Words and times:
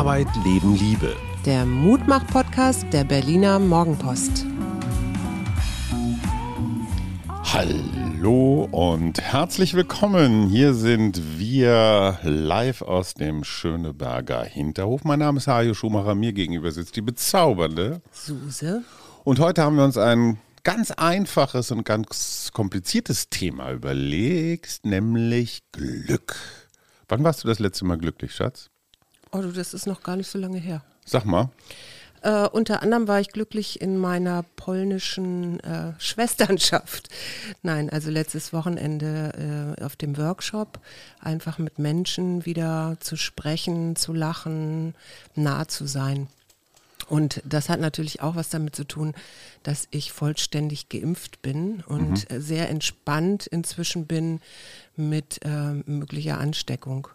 Arbeit, 0.00 0.28
Leben, 0.46 0.76
Liebe. 0.76 1.14
Der 1.44 1.66
Mutmach-Podcast 1.66 2.90
der 2.90 3.04
Berliner 3.04 3.58
Morgenpost. 3.58 4.46
Hallo 7.44 8.66
und 8.72 9.20
herzlich 9.20 9.74
willkommen. 9.74 10.48
Hier 10.48 10.72
sind 10.72 11.38
wir 11.38 12.18
live 12.22 12.80
aus 12.80 13.12
dem 13.12 13.44
Schöneberger 13.44 14.42
Hinterhof. 14.42 15.04
Mein 15.04 15.18
Name 15.18 15.36
ist 15.36 15.48
Hajo 15.48 15.74
Schumacher. 15.74 16.14
Mir 16.14 16.32
gegenüber 16.32 16.72
sitzt 16.72 16.96
die 16.96 17.02
bezaubernde 17.02 18.00
Suse. 18.10 18.82
Und 19.24 19.38
heute 19.38 19.62
haben 19.62 19.76
wir 19.76 19.84
uns 19.84 19.98
ein 19.98 20.38
ganz 20.62 20.92
einfaches 20.92 21.72
und 21.72 21.84
ganz 21.84 22.48
kompliziertes 22.54 23.28
Thema 23.28 23.70
überlegt, 23.70 24.80
nämlich 24.82 25.60
Glück. 25.72 26.36
Wann 27.06 27.22
warst 27.22 27.44
du 27.44 27.48
das 27.48 27.58
letzte 27.58 27.84
Mal 27.84 27.98
glücklich, 27.98 28.34
Schatz? 28.34 28.70
Oh, 29.32 29.40
du, 29.40 29.52
das 29.52 29.74
ist 29.74 29.86
noch 29.86 30.02
gar 30.02 30.16
nicht 30.16 30.28
so 30.28 30.38
lange 30.38 30.58
her. 30.58 30.82
Sag 31.04 31.24
mal. 31.24 31.50
Äh, 32.22 32.48
unter 32.48 32.82
anderem 32.82 33.08
war 33.08 33.20
ich 33.20 33.28
glücklich 33.28 33.80
in 33.80 33.96
meiner 33.96 34.44
polnischen 34.56 35.60
äh, 35.60 35.92
Schwesternschaft. 35.98 37.08
Nein, 37.62 37.90
also 37.90 38.10
letztes 38.10 38.52
Wochenende 38.52 39.76
äh, 39.78 39.84
auf 39.84 39.96
dem 39.96 40.16
Workshop, 40.16 40.80
einfach 41.18 41.58
mit 41.58 41.78
Menschen 41.78 42.44
wieder 42.44 42.96
zu 43.00 43.16
sprechen, 43.16 43.96
zu 43.96 44.12
lachen, 44.12 44.94
nah 45.34 45.66
zu 45.68 45.86
sein. 45.86 46.28
Und 47.08 47.42
das 47.44 47.68
hat 47.68 47.80
natürlich 47.80 48.22
auch 48.22 48.36
was 48.36 48.50
damit 48.50 48.76
zu 48.76 48.84
tun, 48.84 49.14
dass 49.64 49.88
ich 49.90 50.12
vollständig 50.12 50.88
geimpft 50.90 51.42
bin 51.42 51.82
und 51.86 52.30
mhm. 52.30 52.40
sehr 52.40 52.68
entspannt 52.68 53.48
inzwischen 53.48 54.06
bin 54.06 54.40
mit 54.94 55.40
äh, 55.44 55.72
möglicher 55.86 56.38
Ansteckung. 56.38 57.08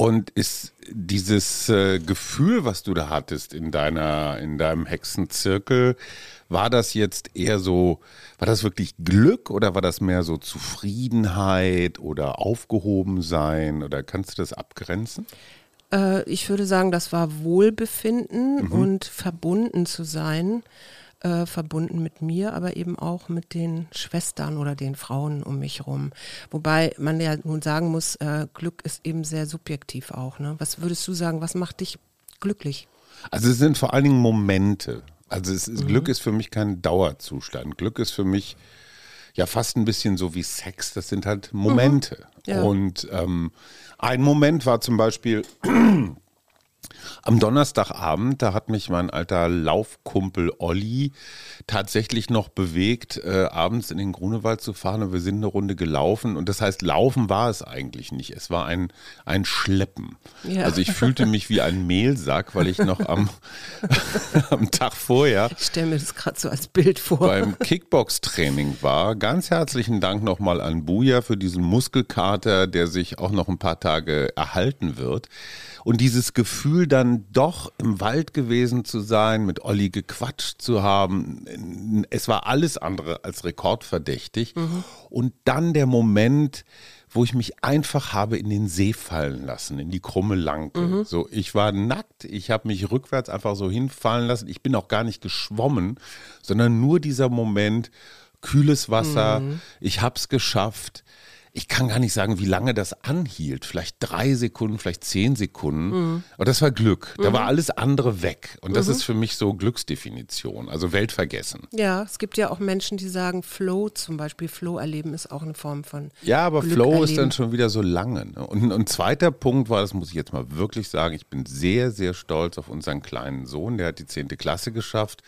Und 0.00 0.30
ist 0.30 0.72
dieses 0.90 1.68
äh, 1.68 1.98
Gefühl, 1.98 2.64
was 2.64 2.82
du 2.82 2.94
da 2.94 3.10
hattest 3.10 3.52
in 3.52 3.70
deiner, 3.70 4.38
in 4.38 4.56
deinem 4.56 4.86
Hexenzirkel, 4.86 5.94
war 6.48 6.70
das 6.70 6.94
jetzt 6.94 7.36
eher 7.36 7.58
so, 7.58 8.00
war 8.38 8.46
das 8.46 8.62
wirklich 8.62 8.94
Glück 9.04 9.50
oder 9.50 9.74
war 9.74 9.82
das 9.82 10.00
mehr 10.00 10.22
so 10.22 10.38
Zufriedenheit 10.38 11.98
oder 11.98 12.38
Aufgehobensein 12.38 13.82
oder 13.82 14.02
kannst 14.02 14.30
du 14.30 14.36
das 14.40 14.54
abgrenzen? 14.54 15.26
Äh, 15.92 16.22
ich 16.22 16.48
würde 16.48 16.64
sagen, 16.64 16.90
das 16.90 17.12
war 17.12 17.42
Wohlbefinden 17.42 18.68
mhm. 18.68 18.72
und 18.72 19.04
verbunden 19.04 19.84
zu 19.84 20.04
sein 20.04 20.62
äh, 21.20 21.46
verbunden 21.46 22.02
mit 22.02 22.22
mir, 22.22 22.54
aber 22.54 22.76
eben 22.76 22.98
auch 22.98 23.28
mit 23.28 23.54
den 23.54 23.88
Schwestern 23.92 24.56
oder 24.56 24.74
den 24.74 24.94
Frauen 24.94 25.42
um 25.42 25.58
mich 25.58 25.80
herum. 25.80 26.12
Wobei 26.50 26.94
man 26.98 27.20
ja 27.20 27.36
nun 27.44 27.62
sagen 27.62 27.88
muss, 27.88 28.16
äh, 28.16 28.46
Glück 28.54 28.82
ist 28.84 29.04
eben 29.04 29.24
sehr 29.24 29.46
subjektiv 29.46 30.10
auch. 30.12 30.38
Ne? 30.38 30.54
Was 30.58 30.80
würdest 30.80 31.06
du 31.06 31.12
sagen, 31.12 31.40
was 31.40 31.54
macht 31.54 31.80
dich 31.80 31.98
glücklich? 32.40 32.88
Also 33.30 33.50
es 33.50 33.58
sind 33.58 33.76
vor 33.76 33.92
allen 33.92 34.04
Dingen 34.04 34.18
Momente. 34.18 35.02
Also 35.28 35.52
ist, 35.52 35.68
mhm. 35.68 35.86
Glück 35.86 36.08
ist 36.08 36.20
für 36.20 36.32
mich 36.32 36.50
kein 36.50 36.82
Dauerzustand. 36.82 37.78
Glück 37.78 37.98
ist 37.98 38.10
für 38.10 38.24
mich 38.24 38.56
ja 39.34 39.46
fast 39.46 39.76
ein 39.76 39.84
bisschen 39.84 40.16
so 40.16 40.34
wie 40.34 40.42
Sex. 40.42 40.92
Das 40.94 41.08
sind 41.08 41.26
halt 41.26 41.52
Momente. 41.52 42.26
Mhm. 42.46 42.52
Ja. 42.52 42.62
Und 42.62 43.08
ähm, 43.12 43.52
ein 43.98 44.22
Moment 44.22 44.66
war 44.66 44.80
zum 44.80 44.96
Beispiel 44.96 45.42
am 47.22 47.38
Donnerstagabend, 47.38 48.42
da 48.42 48.52
hat 48.52 48.68
mich 48.68 48.88
mein 48.88 49.10
alter 49.10 49.48
Laufkumpel 49.48 50.52
Olli 50.58 51.12
tatsächlich 51.66 52.30
noch 52.30 52.48
bewegt, 52.48 53.18
äh, 53.18 53.46
abends 53.50 53.90
in 53.90 53.98
den 53.98 54.12
Grunewald 54.12 54.60
zu 54.60 54.72
fahren 54.72 55.02
und 55.02 55.12
wir 55.12 55.20
sind 55.20 55.36
eine 55.36 55.46
Runde 55.46 55.76
gelaufen 55.76 56.36
und 56.36 56.48
das 56.48 56.60
heißt, 56.60 56.82
laufen 56.82 57.28
war 57.28 57.50
es 57.50 57.62
eigentlich 57.62 58.12
nicht. 58.12 58.30
Es 58.30 58.50
war 58.50 58.66
ein, 58.66 58.92
ein 59.24 59.44
Schleppen. 59.44 60.16
Ja. 60.44 60.64
Also 60.64 60.80
ich 60.80 60.92
fühlte 60.92 61.26
mich 61.26 61.50
wie 61.50 61.60
ein 61.60 61.86
Mehlsack, 61.86 62.54
weil 62.54 62.68
ich 62.68 62.78
noch 62.78 63.00
am, 63.00 63.28
am 64.50 64.70
Tag 64.70 64.94
vorher. 64.94 65.50
Ich 65.58 65.66
stelle 65.66 65.88
mir 65.88 65.98
das 65.98 66.14
gerade 66.14 66.40
so 66.40 66.48
als 66.48 66.68
Bild 66.68 66.98
vor. 66.98 67.18
Beim 67.18 67.58
Kickbox-Training 67.58 68.78
war. 68.80 69.14
Ganz 69.14 69.50
herzlichen 69.50 70.00
Dank 70.00 70.22
nochmal 70.22 70.60
an 70.60 70.84
Buja 70.86 71.22
für 71.22 71.36
diesen 71.36 71.62
Muskelkater, 71.62 72.66
der 72.66 72.86
sich 72.86 73.18
auch 73.18 73.30
noch 73.30 73.48
ein 73.48 73.58
paar 73.58 73.80
Tage 73.80 74.34
erhalten 74.36 74.96
wird. 74.96 75.28
Und 75.84 76.00
dieses 76.00 76.34
Gefühl 76.34 76.69
dann 76.86 77.26
doch 77.32 77.72
im 77.78 78.00
Wald 78.00 78.34
gewesen 78.34 78.84
zu 78.84 79.00
sein, 79.00 79.46
mit 79.46 79.64
Olli 79.64 79.90
gequatscht 79.90 80.60
zu 80.60 80.82
haben, 80.82 81.44
es 82.10 82.28
war 82.28 82.46
alles 82.46 82.78
andere 82.78 83.24
als 83.24 83.44
rekordverdächtig. 83.44 84.54
Mhm. 84.56 84.84
Und 85.08 85.32
dann 85.44 85.74
der 85.74 85.86
Moment, 85.86 86.64
wo 87.10 87.24
ich 87.24 87.34
mich 87.34 87.64
einfach 87.64 88.12
habe 88.12 88.38
in 88.38 88.48
den 88.48 88.68
See 88.68 88.92
fallen 88.92 89.44
lassen, 89.44 89.78
in 89.78 89.90
die 89.90 90.00
krumme 90.00 90.36
Lanke. 90.36 90.80
Mhm. 90.80 91.04
So, 91.04 91.28
ich 91.30 91.54
war 91.54 91.72
nackt, 91.72 92.24
ich 92.24 92.50
habe 92.50 92.68
mich 92.68 92.90
rückwärts 92.90 93.28
einfach 93.28 93.56
so 93.56 93.70
hinfallen 93.70 94.28
lassen. 94.28 94.48
Ich 94.48 94.62
bin 94.62 94.74
auch 94.74 94.88
gar 94.88 95.04
nicht 95.04 95.20
geschwommen, 95.20 95.98
sondern 96.42 96.80
nur 96.80 97.00
dieser 97.00 97.28
Moment, 97.28 97.90
kühles 98.40 98.88
Wasser, 98.88 99.40
mhm. 99.40 99.60
ich 99.80 100.00
habe 100.00 100.16
es 100.16 100.28
geschafft 100.28 101.04
ich 101.52 101.68
kann 101.68 101.88
gar 101.88 101.98
nicht 101.98 102.12
sagen, 102.12 102.38
wie 102.38 102.44
lange 102.44 102.74
das 102.74 102.92
anhielt. 103.04 103.64
Vielleicht 103.64 103.96
drei 104.00 104.34
Sekunden, 104.34 104.78
vielleicht 104.78 105.04
zehn 105.04 105.36
Sekunden. 105.36 105.88
Mhm. 105.90 106.22
Aber 106.36 106.44
das 106.44 106.62
war 106.62 106.70
Glück. 106.70 107.14
Da 107.18 107.30
mhm. 107.30 107.34
war 107.34 107.46
alles 107.46 107.70
andere 107.70 108.22
weg. 108.22 108.58
Und 108.60 108.76
das 108.76 108.86
mhm. 108.86 108.92
ist 108.92 109.02
für 109.02 109.14
mich 109.14 109.36
so 109.36 109.54
Glücksdefinition, 109.54 110.68
also 110.68 110.92
Weltvergessen. 110.92 111.66
Ja, 111.72 112.02
es 112.02 112.18
gibt 112.18 112.36
ja 112.36 112.50
auch 112.50 112.58
Menschen, 112.58 112.98
die 112.98 113.08
sagen, 113.08 113.42
Flow 113.42 113.88
zum 113.88 114.16
Beispiel, 114.16 114.48
Flow 114.48 114.78
erleben 114.78 115.12
ist 115.14 115.30
auch 115.30 115.42
eine 115.42 115.54
Form 115.54 115.84
von. 115.84 116.10
Ja, 116.22 116.46
aber 116.46 116.60
Glück 116.60 116.74
Flow 116.74 116.90
erleben. 116.92 117.04
ist 117.04 117.18
dann 117.18 117.32
schon 117.32 117.52
wieder 117.52 117.68
so 117.68 117.82
lange. 117.82 118.26
Ne? 118.26 118.46
Und 118.46 118.72
ein 118.72 118.86
zweiter 118.86 119.30
Punkt 119.30 119.68
war, 119.68 119.80
das 119.80 119.94
muss 119.94 120.10
ich 120.10 120.14
jetzt 120.14 120.32
mal 120.32 120.50
wirklich 120.50 120.88
sagen, 120.88 121.14
ich 121.14 121.26
bin 121.26 121.46
sehr, 121.46 121.90
sehr 121.90 122.14
stolz 122.14 122.58
auf 122.58 122.68
unseren 122.68 123.02
kleinen 123.02 123.46
Sohn. 123.46 123.78
Der 123.78 123.88
hat 123.88 123.98
die 123.98 124.06
zehnte 124.06 124.36
Klasse 124.36 124.72
geschafft. 124.72 125.22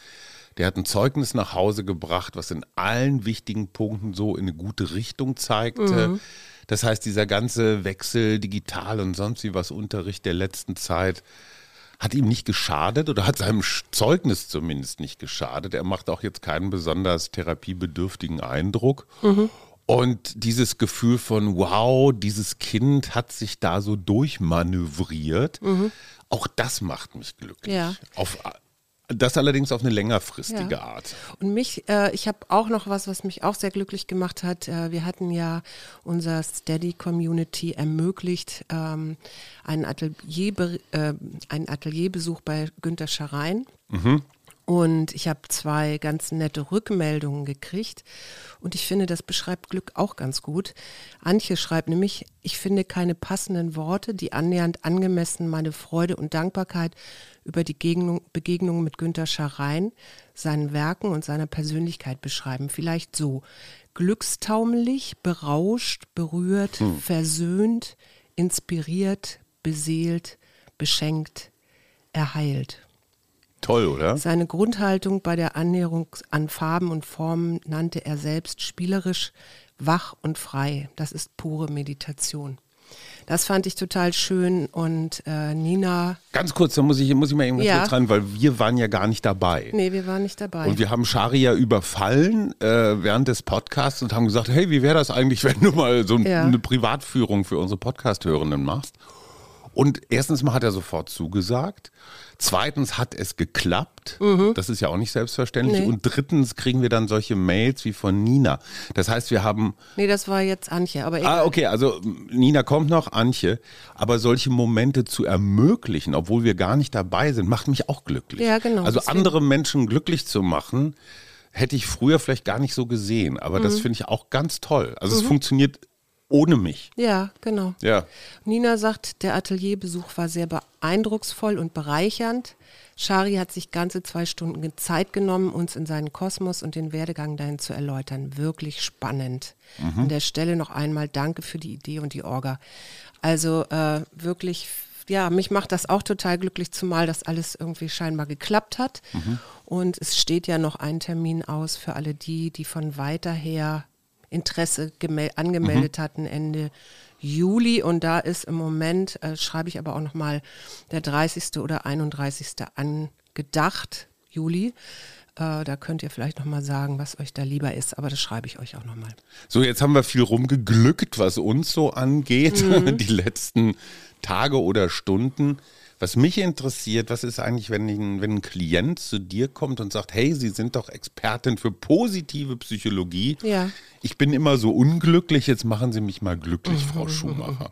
Der 0.58 0.66
hat 0.66 0.76
ein 0.76 0.84
Zeugnis 0.84 1.34
nach 1.34 1.54
Hause 1.54 1.84
gebracht, 1.84 2.36
was 2.36 2.50
in 2.50 2.64
allen 2.76 3.24
wichtigen 3.24 3.68
Punkten 3.68 4.14
so 4.14 4.36
in 4.36 4.42
eine 4.42 4.54
gute 4.54 4.94
Richtung 4.94 5.36
zeigte. 5.36 6.08
Mhm. 6.08 6.20
Das 6.66 6.84
heißt, 6.84 7.04
dieser 7.04 7.26
ganze 7.26 7.84
Wechsel 7.84 8.38
digital 8.38 9.00
und 9.00 9.14
sonst 9.14 9.44
wie 9.44 9.54
was 9.54 9.70
Unterricht 9.70 10.24
der 10.24 10.34
letzten 10.34 10.76
Zeit 10.76 11.22
hat 11.98 12.14
ihm 12.14 12.26
nicht 12.26 12.46
geschadet 12.46 13.08
oder 13.08 13.26
hat 13.26 13.38
seinem 13.38 13.62
Zeugnis 13.92 14.48
zumindest 14.48 14.98
nicht 14.98 15.20
geschadet. 15.20 15.72
Er 15.72 15.84
macht 15.84 16.10
auch 16.10 16.22
jetzt 16.22 16.42
keinen 16.42 16.70
besonders 16.70 17.30
therapiebedürftigen 17.30 18.40
Eindruck. 18.40 19.06
Mhm. 19.22 19.50
Und 19.86 20.44
dieses 20.44 20.78
Gefühl 20.78 21.18
von, 21.18 21.56
wow, 21.56 22.12
dieses 22.14 22.58
Kind 22.58 23.14
hat 23.14 23.30
sich 23.32 23.60
da 23.60 23.80
so 23.80 23.94
durchmanövriert, 23.94 25.60
mhm. 25.62 25.92
auch 26.28 26.46
das 26.46 26.80
macht 26.80 27.14
mich 27.14 27.36
glücklich. 27.36 27.74
Ja. 27.74 27.94
Auf 28.14 28.38
das 29.14 29.36
allerdings 29.36 29.72
auf 29.72 29.80
eine 29.82 29.90
längerfristige 29.90 30.72
ja. 30.72 30.82
Art. 30.82 31.14
Und 31.40 31.54
mich, 31.54 31.88
äh, 31.88 32.14
ich 32.14 32.28
habe 32.28 32.38
auch 32.48 32.68
noch 32.68 32.86
was, 32.86 33.08
was 33.08 33.24
mich 33.24 33.42
auch 33.42 33.54
sehr 33.54 33.70
glücklich 33.70 34.06
gemacht 34.06 34.42
hat. 34.42 34.68
Äh, 34.68 34.92
wir 34.92 35.04
hatten 35.04 35.30
ja 35.30 35.62
unser 36.04 36.42
Steady 36.42 36.92
Community 36.92 37.72
ermöglicht, 37.72 38.64
ähm, 38.70 39.16
einen, 39.64 39.84
Atelier, 39.84 40.78
äh, 40.92 41.14
einen 41.48 41.68
Atelierbesuch 41.68 42.40
bei 42.40 42.68
Günter 42.80 43.06
Scharein. 43.06 43.66
Mhm. 43.88 44.22
Und 44.64 45.12
ich 45.12 45.26
habe 45.26 45.40
zwei 45.48 45.98
ganz 45.98 46.30
nette 46.30 46.70
Rückmeldungen 46.70 47.44
gekriegt. 47.44 48.04
Und 48.60 48.76
ich 48.76 48.86
finde, 48.86 49.06
das 49.06 49.22
beschreibt 49.22 49.70
Glück 49.70 49.92
auch 49.94 50.14
ganz 50.14 50.40
gut. 50.40 50.74
Antje 51.20 51.56
schreibt 51.56 51.88
nämlich, 51.88 52.26
ich 52.42 52.58
finde 52.58 52.84
keine 52.84 53.16
passenden 53.16 53.74
Worte, 53.74 54.14
die 54.14 54.32
annähernd 54.32 54.84
angemessen 54.84 55.48
meine 55.48 55.72
Freude 55.72 56.14
und 56.14 56.34
Dankbarkeit 56.34 56.94
über 57.44 57.64
die 57.64 57.72
Begegnung, 57.72 58.22
Begegnung 58.32 58.84
mit 58.84 58.98
Günter 58.98 59.26
Scharein, 59.26 59.90
seinen 60.32 60.72
Werken 60.72 61.10
und 61.10 61.24
seiner 61.24 61.46
Persönlichkeit 61.46 62.20
beschreiben. 62.20 62.68
Vielleicht 62.68 63.16
so. 63.16 63.42
Glückstaumelig, 63.94 65.18
berauscht, 65.22 66.04
berührt, 66.14 66.78
hm. 66.78 66.98
versöhnt, 66.98 67.96
inspiriert, 68.36 69.40
beseelt, 69.62 70.38
beschenkt, 70.78 71.50
erheilt. 72.12 72.86
Toll, 73.62 73.86
oder? 73.86 74.18
Seine 74.18 74.46
Grundhaltung 74.46 75.22
bei 75.22 75.36
der 75.36 75.56
Annäherung 75.56 76.08
an 76.30 76.48
Farben 76.48 76.90
und 76.90 77.06
Formen 77.06 77.60
nannte 77.64 78.04
er 78.04 78.18
selbst 78.18 78.60
spielerisch, 78.60 79.32
wach 79.78 80.14
und 80.20 80.36
frei. 80.36 80.90
Das 80.96 81.12
ist 81.12 81.36
pure 81.36 81.70
Meditation. 81.72 82.58
Das 83.26 83.44
fand 83.44 83.66
ich 83.66 83.74
total 83.74 84.12
schön 84.12 84.66
und 84.66 85.22
äh, 85.26 85.54
Nina. 85.54 86.16
Ganz 86.32 86.54
kurz, 86.54 86.74
da 86.74 86.82
muss 86.82 86.98
ich, 86.98 87.14
muss 87.14 87.30
ich 87.30 87.36
mal 87.36 87.44
irgendwas 87.44 87.66
ja. 87.66 87.86
dran, 87.86 88.08
weil 88.08 88.22
wir 88.34 88.58
waren 88.58 88.76
ja 88.76 88.88
gar 88.88 89.06
nicht 89.06 89.24
dabei. 89.24 89.70
Nee, 89.72 89.92
wir 89.92 90.06
waren 90.06 90.24
nicht 90.24 90.40
dabei. 90.40 90.66
Und 90.66 90.78
wir 90.78 90.90
haben 90.90 91.04
Sharia 91.04 91.54
überfallen 91.54 92.52
äh, 92.60 93.02
während 93.02 93.28
des 93.28 93.42
Podcasts 93.42 94.02
und 94.02 94.12
haben 94.12 94.26
gesagt, 94.26 94.48
hey, 94.48 94.70
wie 94.70 94.82
wäre 94.82 94.94
das 94.94 95.10
eigentlich, 95.10 95.44
wenn 95.44 95.60
du 95.60 95.72
mal 95.72 96.06
so 96.06 96.18
ja. 96.18 96.42
eine 96.42 96.58
Privatführung 96.58 97.44
für 97.44 97.58
unsere 97.58 97.78
Podcast-Hörenden 97.78 98.62
machst? 98.62 98.96
Und 99.74 100.00
erstens 100.10 100.42
mal 100.42 100.52
hat 100.52 100.62
er 100.64 100.72
sofort 100.72 101.08
zugesagt. 101.08 101.92
Zweitens 102.38 102.98
hat 102.98 103.14
es 103.14 103.36
geklappt. 103.36 104.18
Das 104.54 104.68
ist 104.68 104.80
ja 104.80 104.88
auch 104.88 104.96
nicht 104.96 105.12
selbstverständlich. 105.12 105.80
Mhm. 105.80 105.86
Nee. 105.86 105.92
Und 105.92 106.00
drittens 106.02 106.56
kriegen 106.56 106.82
wir 106.82 106.88
dann 106.88 107.06
solche 107.06 107.36
Mails 107.36 107.84
wie 107.84 107.92
von 107.92 108.24
Nina. 108.24 108.58
Das 108.94 109.08
heißt, 109.08 109.30
wir 109.30 109.44
haben 109.44 109.74
Nee, 109.96 110.08
das 110.08 110.26
war 110.28 110.40
jetzt 110.42 110.72
Antje, 110.72 111.06
aber 111.06 111.20
egal. 111.20 111.40
Ah, 111.40 111.44
okay, 111.44 111.66
also 111.66 112.00
Nina 112.30 112.64
kommt 112.64 112.90
noch, 112.90 113.12
Antje. 113.12 113.60
Aber 113.94 114.18
solche 114.18 114.50
Momente 114.50 115.04
zu 115.04 115.24
ermöglichen, 115.24 116.14
obwohl 116.16 116.42
wir 116.42 116.54
gar 116.54 116.76
nicht 116.76 116.94
dabei 116.94 117.32
sind, 117.32 117.48
macht 117.48 117.68
mich 117.68 117.88
auch 117.88 118.04
glücklich. 118.04 118.40
Ja, 118.46 118.58
genau, 118.58 118.82
Also 118.84 118.98
deswegen- 118.98 119.18
andere 119.18 119.40
Menschen 119.40 119.86
glücklich 119.86 120.26
zu 120.26 120.42
machen, 120.42 120.96
hätte 121.52 121.76
ich 121.76 121.86
früher 121.86 122.18
vielleicht 122.18 122.44
gar 122.44 122.58
nicht 122.58 122.74
so 122.74 122.86
gesehen. 122.86 123.38
Aber 123.38 123.60
das 123.60 123.74
Mhm. 123.76 123.80
finde 123.82 123.92
ich 124.00 124.04
auch 124.08 124.30
ganz 124.30 124.60
toll. 124.60 124.96
Also 125.00 125.14
es 125.16 125.22
funktioniert 125.22 125.78
ohne 126.32 126.56
mich. 126.56 126.90
Ja, 126.96 127.30
genau. 127.40 127.74
Ja. 127.80 128.06
Nina 128.44 128.76
sagt, 128.76 129.22
der 129.22 129.34
Atelierbesuch 129.34 130.16
war 130.16 130.28
sehr 130.28 130.46
beeindrucksvoll 130.46 131.58
und 131.58 131.74
bereichernd. 131.74 132.56
Shari 132.96 133.34
hat 133.34 133.52
sich 133.52 133.70
ganze 133.70 134.02
zwei 134.02 134.26
Stunden 134.26 134.72
Zeit 134.76 135.12
genommen, 135.12 135.50
uns 135.50 135.76
in 135.76 135.86
seinen 135.86 136.12
Kosmos 136.12 136.62
und 136.62 136.74
den 136.74 136.92
Werdegang 136.92 137.36
dahin 137.36 137.58
zu 137.58 137.72
erläutern. 137.72 138.36
Wirklich 138.36 138.82
spannend. 138.82 139.54
An 139.96 140.08
der 140.08 140.20
Stelle 140.20 140.56
noch 140.56 140.70
einmal 140.70 141.08
Danke 141.08 141.42
für 141.42 141.58
die 141.58 141.72
Idee 141.72 141.98
und 141.98 142.12
die 142.12 142.24
Orga. 142.24 142.58
Also 143.22 143.64
äh, 143.70 144.02
wirklich, 144.12 144.68
ja, 145.08 145.30
mich 145.30 145.50
macht 145.50 145.72
das 145.72 145.88
auch 145.88 146.02
total 146.02 146.38
glücklich, 146.38 146.72
zumal 146.72 147.06
das 147.06 147.22
alles 147.22 147.54
irgendwie 147.54 147.88
scheinbar 147.88 148.26
geklappt 148.26 148.78
hat. 148.78 149.02
Und 149.64 149.96
es 150.00 150.18
steht 150.18 150.46
ja 150.46 150.58
noch 150.58 150.76
ein 150.76 151.00
Termin 151.00 151.44
aus 151.44 151.76
für 151.76 151.96
alle 151.96 152.14
die, 152.14 152.50
die 152.50 152.64
von 152.64 152.96
weiter 152.98 153.32
her 153.32 153.84
Interesse 154.32 154.92
gemel- 155.00 155.30
angemeldet 155.36 155.98
hatten 155.98 156.26
Ende 156.26 156.70
Juli 157.20 157.82
und 157.82 158.02
da 158.02 158.18
ist 158.18 158.44
im 158.44 158.54
Moment, 158.54 159.22
äh, 159.22 159.36
schreibe 159.36 159.68
ich 159.68 159.78
aber 159.78 159.94
auch 159.94 160.00
nochmal, 160.00 160.42
der 160.90 161.00
30. 161.00 161.58
oder 161.60 161.86
31. 161.86 162.64
angedacht, 162.74 164.08
Juli. 164.30 164.74
Äh, 165.36 165.64
da 165.64 165.76
könnt 165.76 166.02
ihr 166.02 166.10
vielleicht 166.10 166.38
nochmal 166.40 166.62
sagen, 166.62 166.98
was 166.98 167.18
euch 167.18 167.32
da 167.32 167.42
lieber 167.42 167.72
ist, 167.74 167.96
aber 167.96 168.10
das 168.10 168.20
schreibe 168.20 168.46
ich 168.46 168.58
euch 168.58 168.76
auch 168.76 168.84
nochmal. 168.84 169.14
So, 169.48 169.62
jetzt 169.62 169.80
haben 169.80 169.94
wir 169.94 170.02
viel 170.02 170.20
rumgeglückt, 170.22 171.18
was 171.18 171.38
uns 171.38 171.72
so 171.72 171.90
angeht, 171.90 172.62
Mhm. 172.62 172.96
die 172.98 173.04
letzten 173.06 173.76
Tage 174.20 174.60
oder 174.60 174.90
Stunden. 174.90 175.58
Was 176.02 176.16
mich 176.16 176.38
interessiert, 176.38 177.10
was 177.10 177.22
ist 177.22 177.38
eigentlich, 177.38 177.70
wenn 177.70 177.88
ein, 177.88 178.20
wenn 178.20 178.32
ein 178.32 178.42
Klient 178.42 178.98
zu 178.98 179.20
dir 179.20 179.46
kommt 179.46 179.78
und 179.78 179.92
sagt, 179.92 180.12
hey, 180.12 180.34
Sie 180.34 180.48
sind 180.48 180.74
doch 180.74 180.88
Expertin 180.88 181.58
für 181.58 181.70
positive 181.70 182.56
Psychologie. 182.56 183.38
Ja. 183.44 183.70
Ich 184.00 184.18
bin 184.18 184.32
immer 184.32 184.56
so 184.56 184.72
unglücklich, 184.72 185.46
jetzt 185.46 185.64
machen 185.64 185.92
Sie 185.92 186.00
mich 186.00 186.20
mal 186.20 186.36
glücklich, 186.36 186.84
Mhm. 186.86 186.88
Frau 186.88 187.06
Schumacher. 187.06 187.70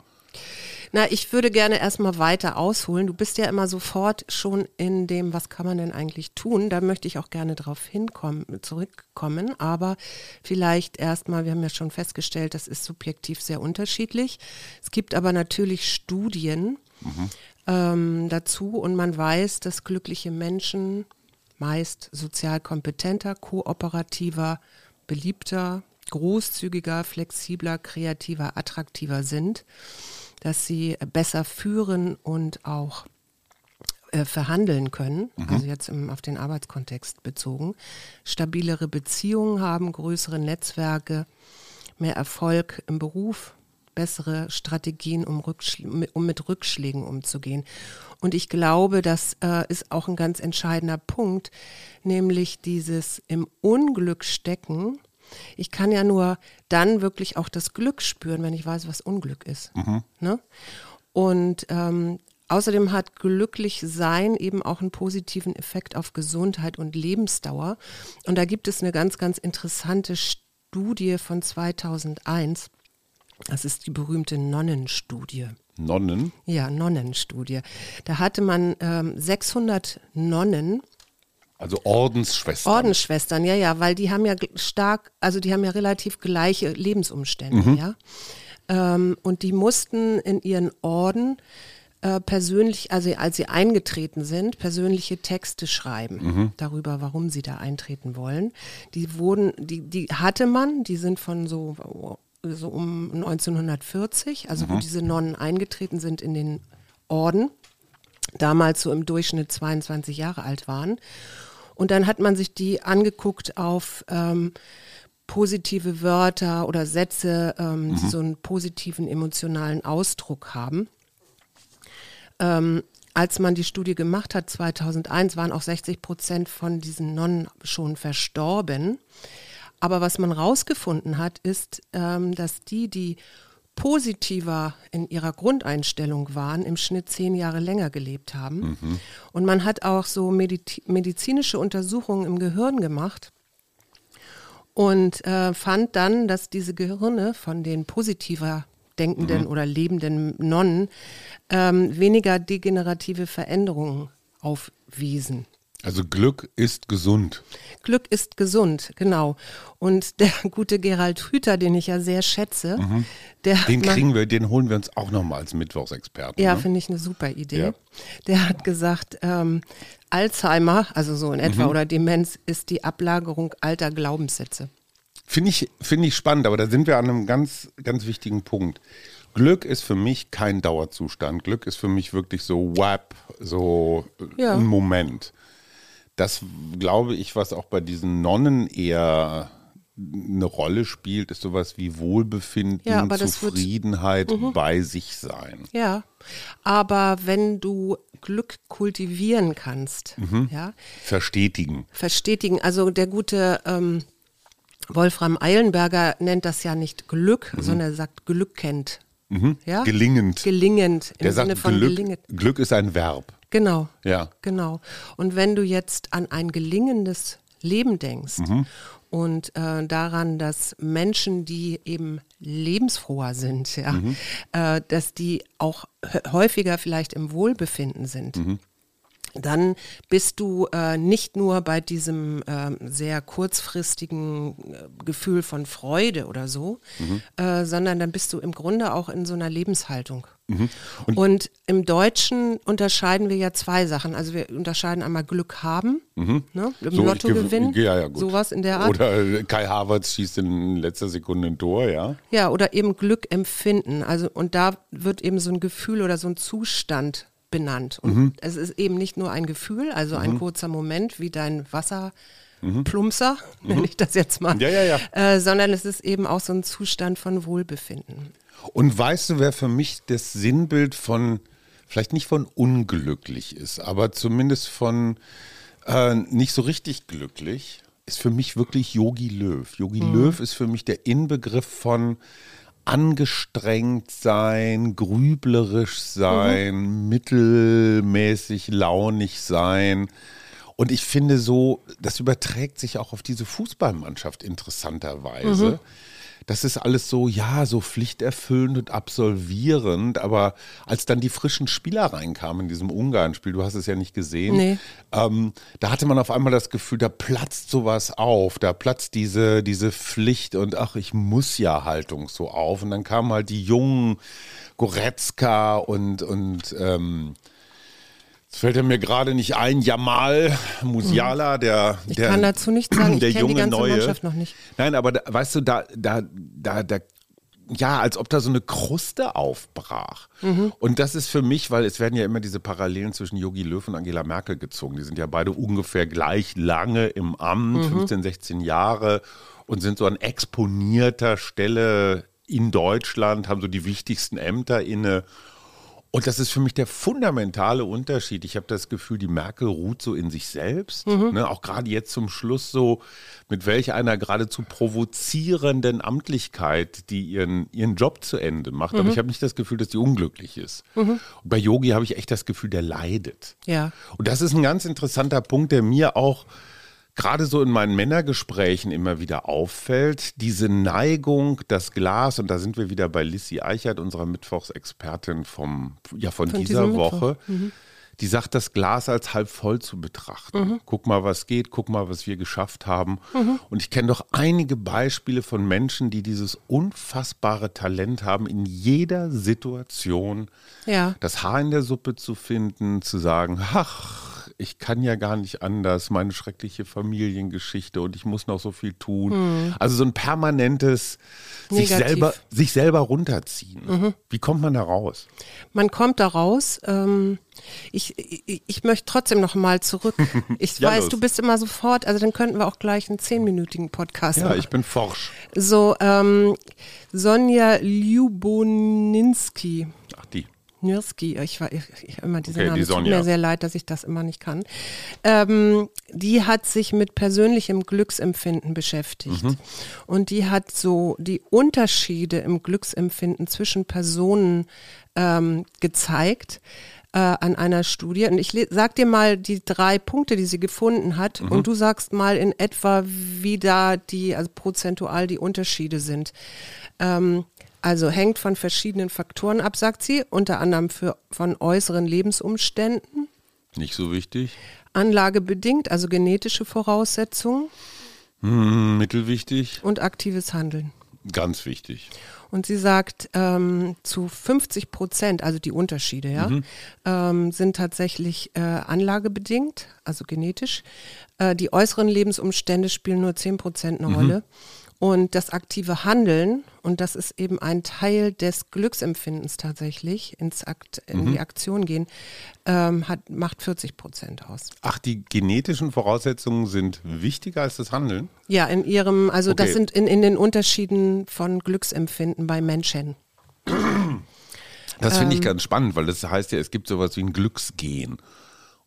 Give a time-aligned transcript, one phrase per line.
[0.92, 3.08] Na, ich würde gerne erstmal weiter ausholen.
[3.08, 6.70] Du bist ja immer sofort schon in dem, was kann man denn eigentlich tun?
[6.70, 9.58] Da möchte ich auch gerne drauf hinkommen, zurückkommen.
[9.58, 9.96] Aber
[10.44, 14.38] vielleicht erstmal, wir haben ja schon festgestellt, das ist subjektiv sehr unterschiedlich.
[14.80, 16.78] Es gibt aber natürlich Studien
[17.66, 18.78] ähm, dazu.
[18.78, 21.06] Und man weiß, dass glückliche Menschen
[21.58, 24.60] meist sozial kompetenter, kooperativer,
[25.06, 29.64] beliebter, großzügiger, flexibler, kreativer, attraktiver sind
[30.40, 33.06] dass sie besser führen und auch
[34.10, 37.76] äh, verhandeln können, also jetzt im, auf den Arbeitskontext bezogen,
[38.24, 41.26] stabilere Beziehungen haben, größere Netzwerke,
[41.98, 43.54] mehr Erfolg im Beruf,
[44.00, 45.42] bessere Strategien, um,
[46.14, 47.64] um mit Rückschlägen umzugehen.
[48.22, 51.50] Und ich glaube, das äh, ist auch ein ganz entscheidender Punkt,
[52.02, 54.98] nämlich dieses im Unglück stecken.
[55.58, 56.38] Ich kann ja nur
[56.70, 59.70] dann wirklich auch das Glück spüren, wenn ich weiß, was Unglück ist.
[60.18, 60.40] Ne?
[61.12, 67.76] Und ähm, außerdem hat glücklich sein eben auch einen positiven Effekt auf Gesundheit und Lebensdauer.
[68.26, 72.70] Und da gibt es eine ganz, ganz interessante Studie von 2001.
[73.46, 75.48] Das ist die berühmte Nonnenstudie.
[75.76, 77.60] Nonnen, Ja, Nonnenstudie.
[78.04, 80.82] Da hatte man ähm, 600 Nonnen
[81.58, 82.72] also Ordensschwestern.
[82.72, 87.74] Ordensschwestern, ja, ja, weil die haben ja stark, also die haben ja relativ gleiche Lebensumstände,
[87.76, 87.94] ja.
[88.68, 91.36] Ähm, und die mussten in ihren Orden
[92.00, 98.16] äh, persönlich, also als sie eingetreten sind, persönliche Texte schreiben darüber, warum sie da eintreten
[98.16, 98.52] wollen.
[98.94, 101.76] Die wurden, die, die hatte man, die sind von so,
[102.42, 106.60] so um 1940, also wo diese Nonnen eingetreten sind in den
[107.08, 107.50] Orden
[108.38, 110.98] damals so im Durchschnitt 22 Jahre alt waren.
[111.74, 114.52] Und dann hat man sich die angeguckt auf ähm,
[115.26, 120.88] positive Wörter oder Sätze, ähm, die so einen positiven emotionalen Ausdruck haben.
[122.38, 122.82] Ähm,
[123.14, 127.96] als man die Studie gemacht hat, 2001, waren auch 60 Prozent von diesen Nonnen schon
[127.96, 128.98] verstorben.
[129.80, 133.16] Aber was man rausgefunden hat, ist, ähm, dass die, die
[133.76, 138.76] positiver in ihrer Grundeinstellung waren, im Schnitt zehn Jahre länger gelebt haben.
[139.32, 143.32] Und man hat auch so mediti- medizinische Untersuchungen im Gehirn gemacht
[144.74, 148.66] und äh, fand dann, dass diese Gehirne von den positiver
[148.98, 150.88] denkenden oder lebenden Nonnen
[151.48, 154.10] ähm, weniger degenerative Veränderungen
[154.40, 155.46] aufwiesen.
[155.82, 157.42] Also Glück ist gesund.
[157.82, 159.36] Glück ist gesund, genau.
[159.78, 162.78] Und der gute Gerald Hüther, den ich ja sehr schätze,
[163.44, 166.42] der hat Den kriegen wir, den holen wir uns auch nochmal als Mittwochsexperten.
[166.42, 166.60] ja, ne?
[166.60, 167.58] finde ich eine super Idee.
[167.60, 167.72] Ja.
[168.26, 169.62] Der hat gesagt, ähm,
[170.10, 171.68] Alzheimer, also so in etwa, Mhm.
[171.70, 174.68] oder Demenz ist die Ablagerung alter Glaubenssätze.
[175.24, 178.80] Finde ich, finde ich spannend, aber da sind wir an einem ganz, ganz wichtigen Punkt.
[179.32, 181.44] Glück ist für mich kein Dauerzustand.
[181.44, 184.54] Glück ist für mich wirklich so wap, so äh, Ja.
[184.56, 185.32] ein Moment.
[186.20, 186.42] Das
[186.78, 189.50] glaube ich, was auch bei diesen Nonnen eher
[189.96, 193.56] eine Rolle spielt, ist sowas wie Wohlbefinden, Ja, aber das wird- Mhm.
[193.56, 195.64] Zufriedenheit, bei sich sein.
[195.72, 196.04] Ja,
[196.62, 200.48] aber wenn du Glück kultivieren kannst, Mhm.
[200.52, 201.86] ja, Verstetigen.
[201.90, 204.02] verstetigen, also der gute ähm,
[204.88, 209.00] Wolfram Eilenberger nennt das ja nicht Glück, sondern er sagt Glück kennt
[209.64, 209.84] Ja?
[209.84, 210.42] Gelingend.
[210.42, 211.12] Gelingend.
[211.12, 212.18] Im Der Sinne sagt, von Glück, gelingend.
[212.28, 213.32] Glück ist ein Verb.
[213.50, 213.88] Genau.
[214.04, 214.30] Ja.
[214.42, 214.80] Genau.
[215.16, 218.66] Und wenn du jetzt an ein gelingendes Leben denkst Mhm.
[219.10, 224.16] und äh, daran, dass Menschen, die eben lebensfroher sind, ja, Mhm.
[224.52, 228.36] äh, dass die auch hä- häufiger vielleicht im Wohlbefinden sind.
[228.36, 228.58] Mhm.
[229.34, 229.76] Dann
[230.08, 236.48] bist du äh, nicht nur bei diesem ähm, sehr kurzfristigen äh, Gefühl von Freude oder
[236.48, 237.22] so, Mhm.
[237.36, 240.26] äh, sondern dann bist du im Grunde auch in so einer Lebenshaltung.
[241.14, 244.16] Und, im Deutschen unterscheiden wir ja zwei Sachen.
[244.16, 246.74] Also wir unterscheiden einmal Glück haben, ne, im Mhm.
[246.90, 248.90] So, Lotto gew- gewinnen, Ja, ja, sowas in der Art.
[248.90, 252.16] Oder äh, Kai Havertz schießt in letzter Sekunde ein Tor, ja.
[252.32, 254.02] Ja, oder eben Glück empfinden.
[254.02, 257.98] Also, und da wird eben so ein Gefühl oder so ein Zustand benannt.
[258.00, 258.32] Und Mhm.
[258.40, 261.66] es ist eben nicht nur ein Gefühl, also ein kurzer Moment wie dein
[262.62, 264.60] Wasserplumpser, nenne ich das jetzt mal, Mhm.
[264.60, 265.00] Ja, ja, ja.
[265.12, 268.32] Äh, sondern es ist eben auch so ein Zustand von Wohlbefinden.
[268.72, 271.40] Und weißt du, wer für mich das Sinnbild von,
[271.86, 275.16] vielleicht nicht von unglücklich ist, aber zumindest von
[275.86, 279.66] äh, nicht so richtig glücklich, ist für mich wirklich Yogi Löw.
[279.78, 282.16] Yogi Löw ist für mich der Inbegriff von
[282.84, 290.08] angestrengt sein, grüblerisch sein, mittelmäßig launig sein.
[290.76, 295.78] Und ich finde so, das überträgt sich auch auf diese Fußballmannschaft interessanterweise.
[296.50, 300.54] Das ist alles so, ja, so pflichterfüllend und absolvierend, aber
[300.84, 304.56] als dann die frischen Spieler reinkamen in diesem Ungarn-Spiel, du hast es ja nicht gesehen,
[304.56, 304.78] Nee.
[305.12, 309.62] ähm, da hatte man auf einmal das Gefühl, da platzt sowas auf, da platzt diese,
[309.62, 312.82] diese Pflicht und ach, ich muss ja Haltung so auf.
[312.82, 314.16] Und dann kamen halt die jungen
[314.76, 317.34] Goretzka und, und ähm,
[318.52, 322.96] es fällt ja mir gerade nicht ein, Jamal Musiala, der, Ich der kann dazu nichts
[322.96, 323.92] sagen, ich der die junge ganze neue.
[323.92, 324.54] Mannschaft noch nicht.
[324.76, 326.98] Nein, aber da, weißt du, da, da, da, da,
[327.68, 330.28] ja, als ob da so eine Kruste aufbrach.
[330.42, 330.72] Mhm.
[330.80, 333.86] Und das ist für mich, weil es werden ja immer diese Parallelen zwischen Yogi Löw
[333.86, 334.96] und Angela Merkel gezogen.
[334.96, 337.98] Die sind ja beide ungefähr gleich lange im Amt, Mhm.
[337.98, 339.22] 15, 16 Jahre
[339.66, 345.22] und sind so an exponierter Stelle in Deutschland, haben so die wichtigsten Ämter inne.
[346.12, 348.44] Und das ist für mich der fundamentale Unterschied.
[348.44, 351.06] Ich habe das Gefühl, die Merkel ruht so in sich selbst.
[351.06, 353.00] Ne, auch gerade jetzt zum Schluss so,
[353.48, 358.96] mit welch einer geradezu provozierenden Amtlichkeit, die ihren, ihren Job zu Ende macht.
[358.96, 360.82] Aber ich habe nicht das Gefühl, dass die unglücklich ist.
[360.94, 363.56] Und bei Yogi habe ich echt das Gefühl, der leidet.
[363.66, 363.92] Ja.
[364.18, 366.44] Und das ist ein ganz interessanter Punkt, der mir auch
[367.20, 370.40] gerade so in meinen Männergesprächen immer wieder auffällt.
[370.40, 375.96] Diese Neigung, das Glas, und da sind wir wieder bei Lissy Eichert, unserer Mittwochsexpertin vom,
[376.16, 376.94] ja, von, Von dieser.
[376.94, 377.36] Woche.
[378.20, 380.80] Die sagt, das Glas als halb voll zu betrachten.
[380.84, 383.18] Guck mal, was geht, guck mal, was wir geschafft haben.
[383.70, 389.30] Und ich kenne doch einige Beispiele von Menschen, die dieses unfassbare Talent haben, in jeder
[389.30, 390.48] Situation
[390.84, 391.14] Ja.
[391.20, 395.62] das Haar in der Suppe zu finden, zu sagen, ach, ich kann ja gar nicht
[395.62, 399.74] anders, meine schreckliche Familiengeschichte und ich muss noch so viel tun.
[399.78, 401.18] Also so ein permanentes
[401.70, 404.14] sich selber, sich selber runterziehen.
[404.28, 405.26] Wie kommt man da raus?
[405.72, 406.80] Man kommt da raus.
[406.84, 407.38] Ähm,
[407.92, 410.14] ich, ich, ich möchte trotzdem noch mal zurück.
[410.58, 411.08] Ich Ja, weiß, los.
[411.10, 414.58] du bist immer sofort, also dann könnten wir auch gleich einen zehnminütigen Podcast Ja, machen.
[414.58, 415.30] ich bin forsch.
[415.56, 416.56] So, ähm,
[417.12, 419.86] Sonja Lyuboninski.
[420.82, 422.76] Nirski, ich war ich, ich, immer diese Okay, Namen.
[422.76, 424.62] die Es tut mir sehr leid, dass ich das immer nicht kann.
[425.24, 429.42] Ähm, die hat sich mit persönlichem Glücksempfinden beschäftigt.
[429.42, 429.56] Mhm.
[430.06, 434.66] Und die hat so die Unterschiede im Glücksempfinden zwischen Personen
[435.16, 436.60] ähm, gezeigt
[437.12, 438.26] äh, an einer Studie.
[438.26, 441.40] Und ich sag dir mal die drei Punkte, die sie gefunden hat.
[441.40, 446.32] Und du sagst mal in etwa, wie da die, also prozentual die Unterschiede sind.
[446.98, 447.44] Ähm,
[447.82, 453.28] also hängt von verschiedenen Faktoren ab, sagt sie, unter anderem für, von äußeren Lebensumständen,
[453.76, 454.50] Nicht so wichtig.
[454.92, 457.68] anlagebedingt, also genetische Voraussetzungen
[458.42, 459.80] Hm, mittelwichtig.
[459.82, 460.92] und aktives Handeln.
[461.32, 462.08] Ganz wichtig.
[462.50, 466.50] Und sie sagt, ähm, zu 50 Prozent, also die Unterschiede, ja,
[467.04, 470.82] ähm, sind tatsächlich äh, anlagebedingt, also genetisch.
[471.36, 474.42] Äh, die äußeren Lebensumstände spielen nur 10 Prozent eine Rolle.
[475.00, 481.02] Und das aktive Handeln, und das ist eben ein Teil des Glücksempfindens tatsächlich, ins Akt,
[481.06, 482.06] in die Aktion gehen,
[482.66, 484.68] ähm, hat, macht 40 Prozent aus.
[484.82, 488.28] Ach, die genetischen Voraussetzungen sind wichtiger als das Handeln?
[488.46, 489.72] Ja, in ihrem, also das Okay.
[489.72, 493.16] sind in, in den Unterschieden von Glücksempfinden bei Menschen.
[495.00, 495.38] Das finde Ähm.
[495.38, 498.18] ich ganz spannend, weil das heißt ja, es gibt sowas wie ein Glücksgen.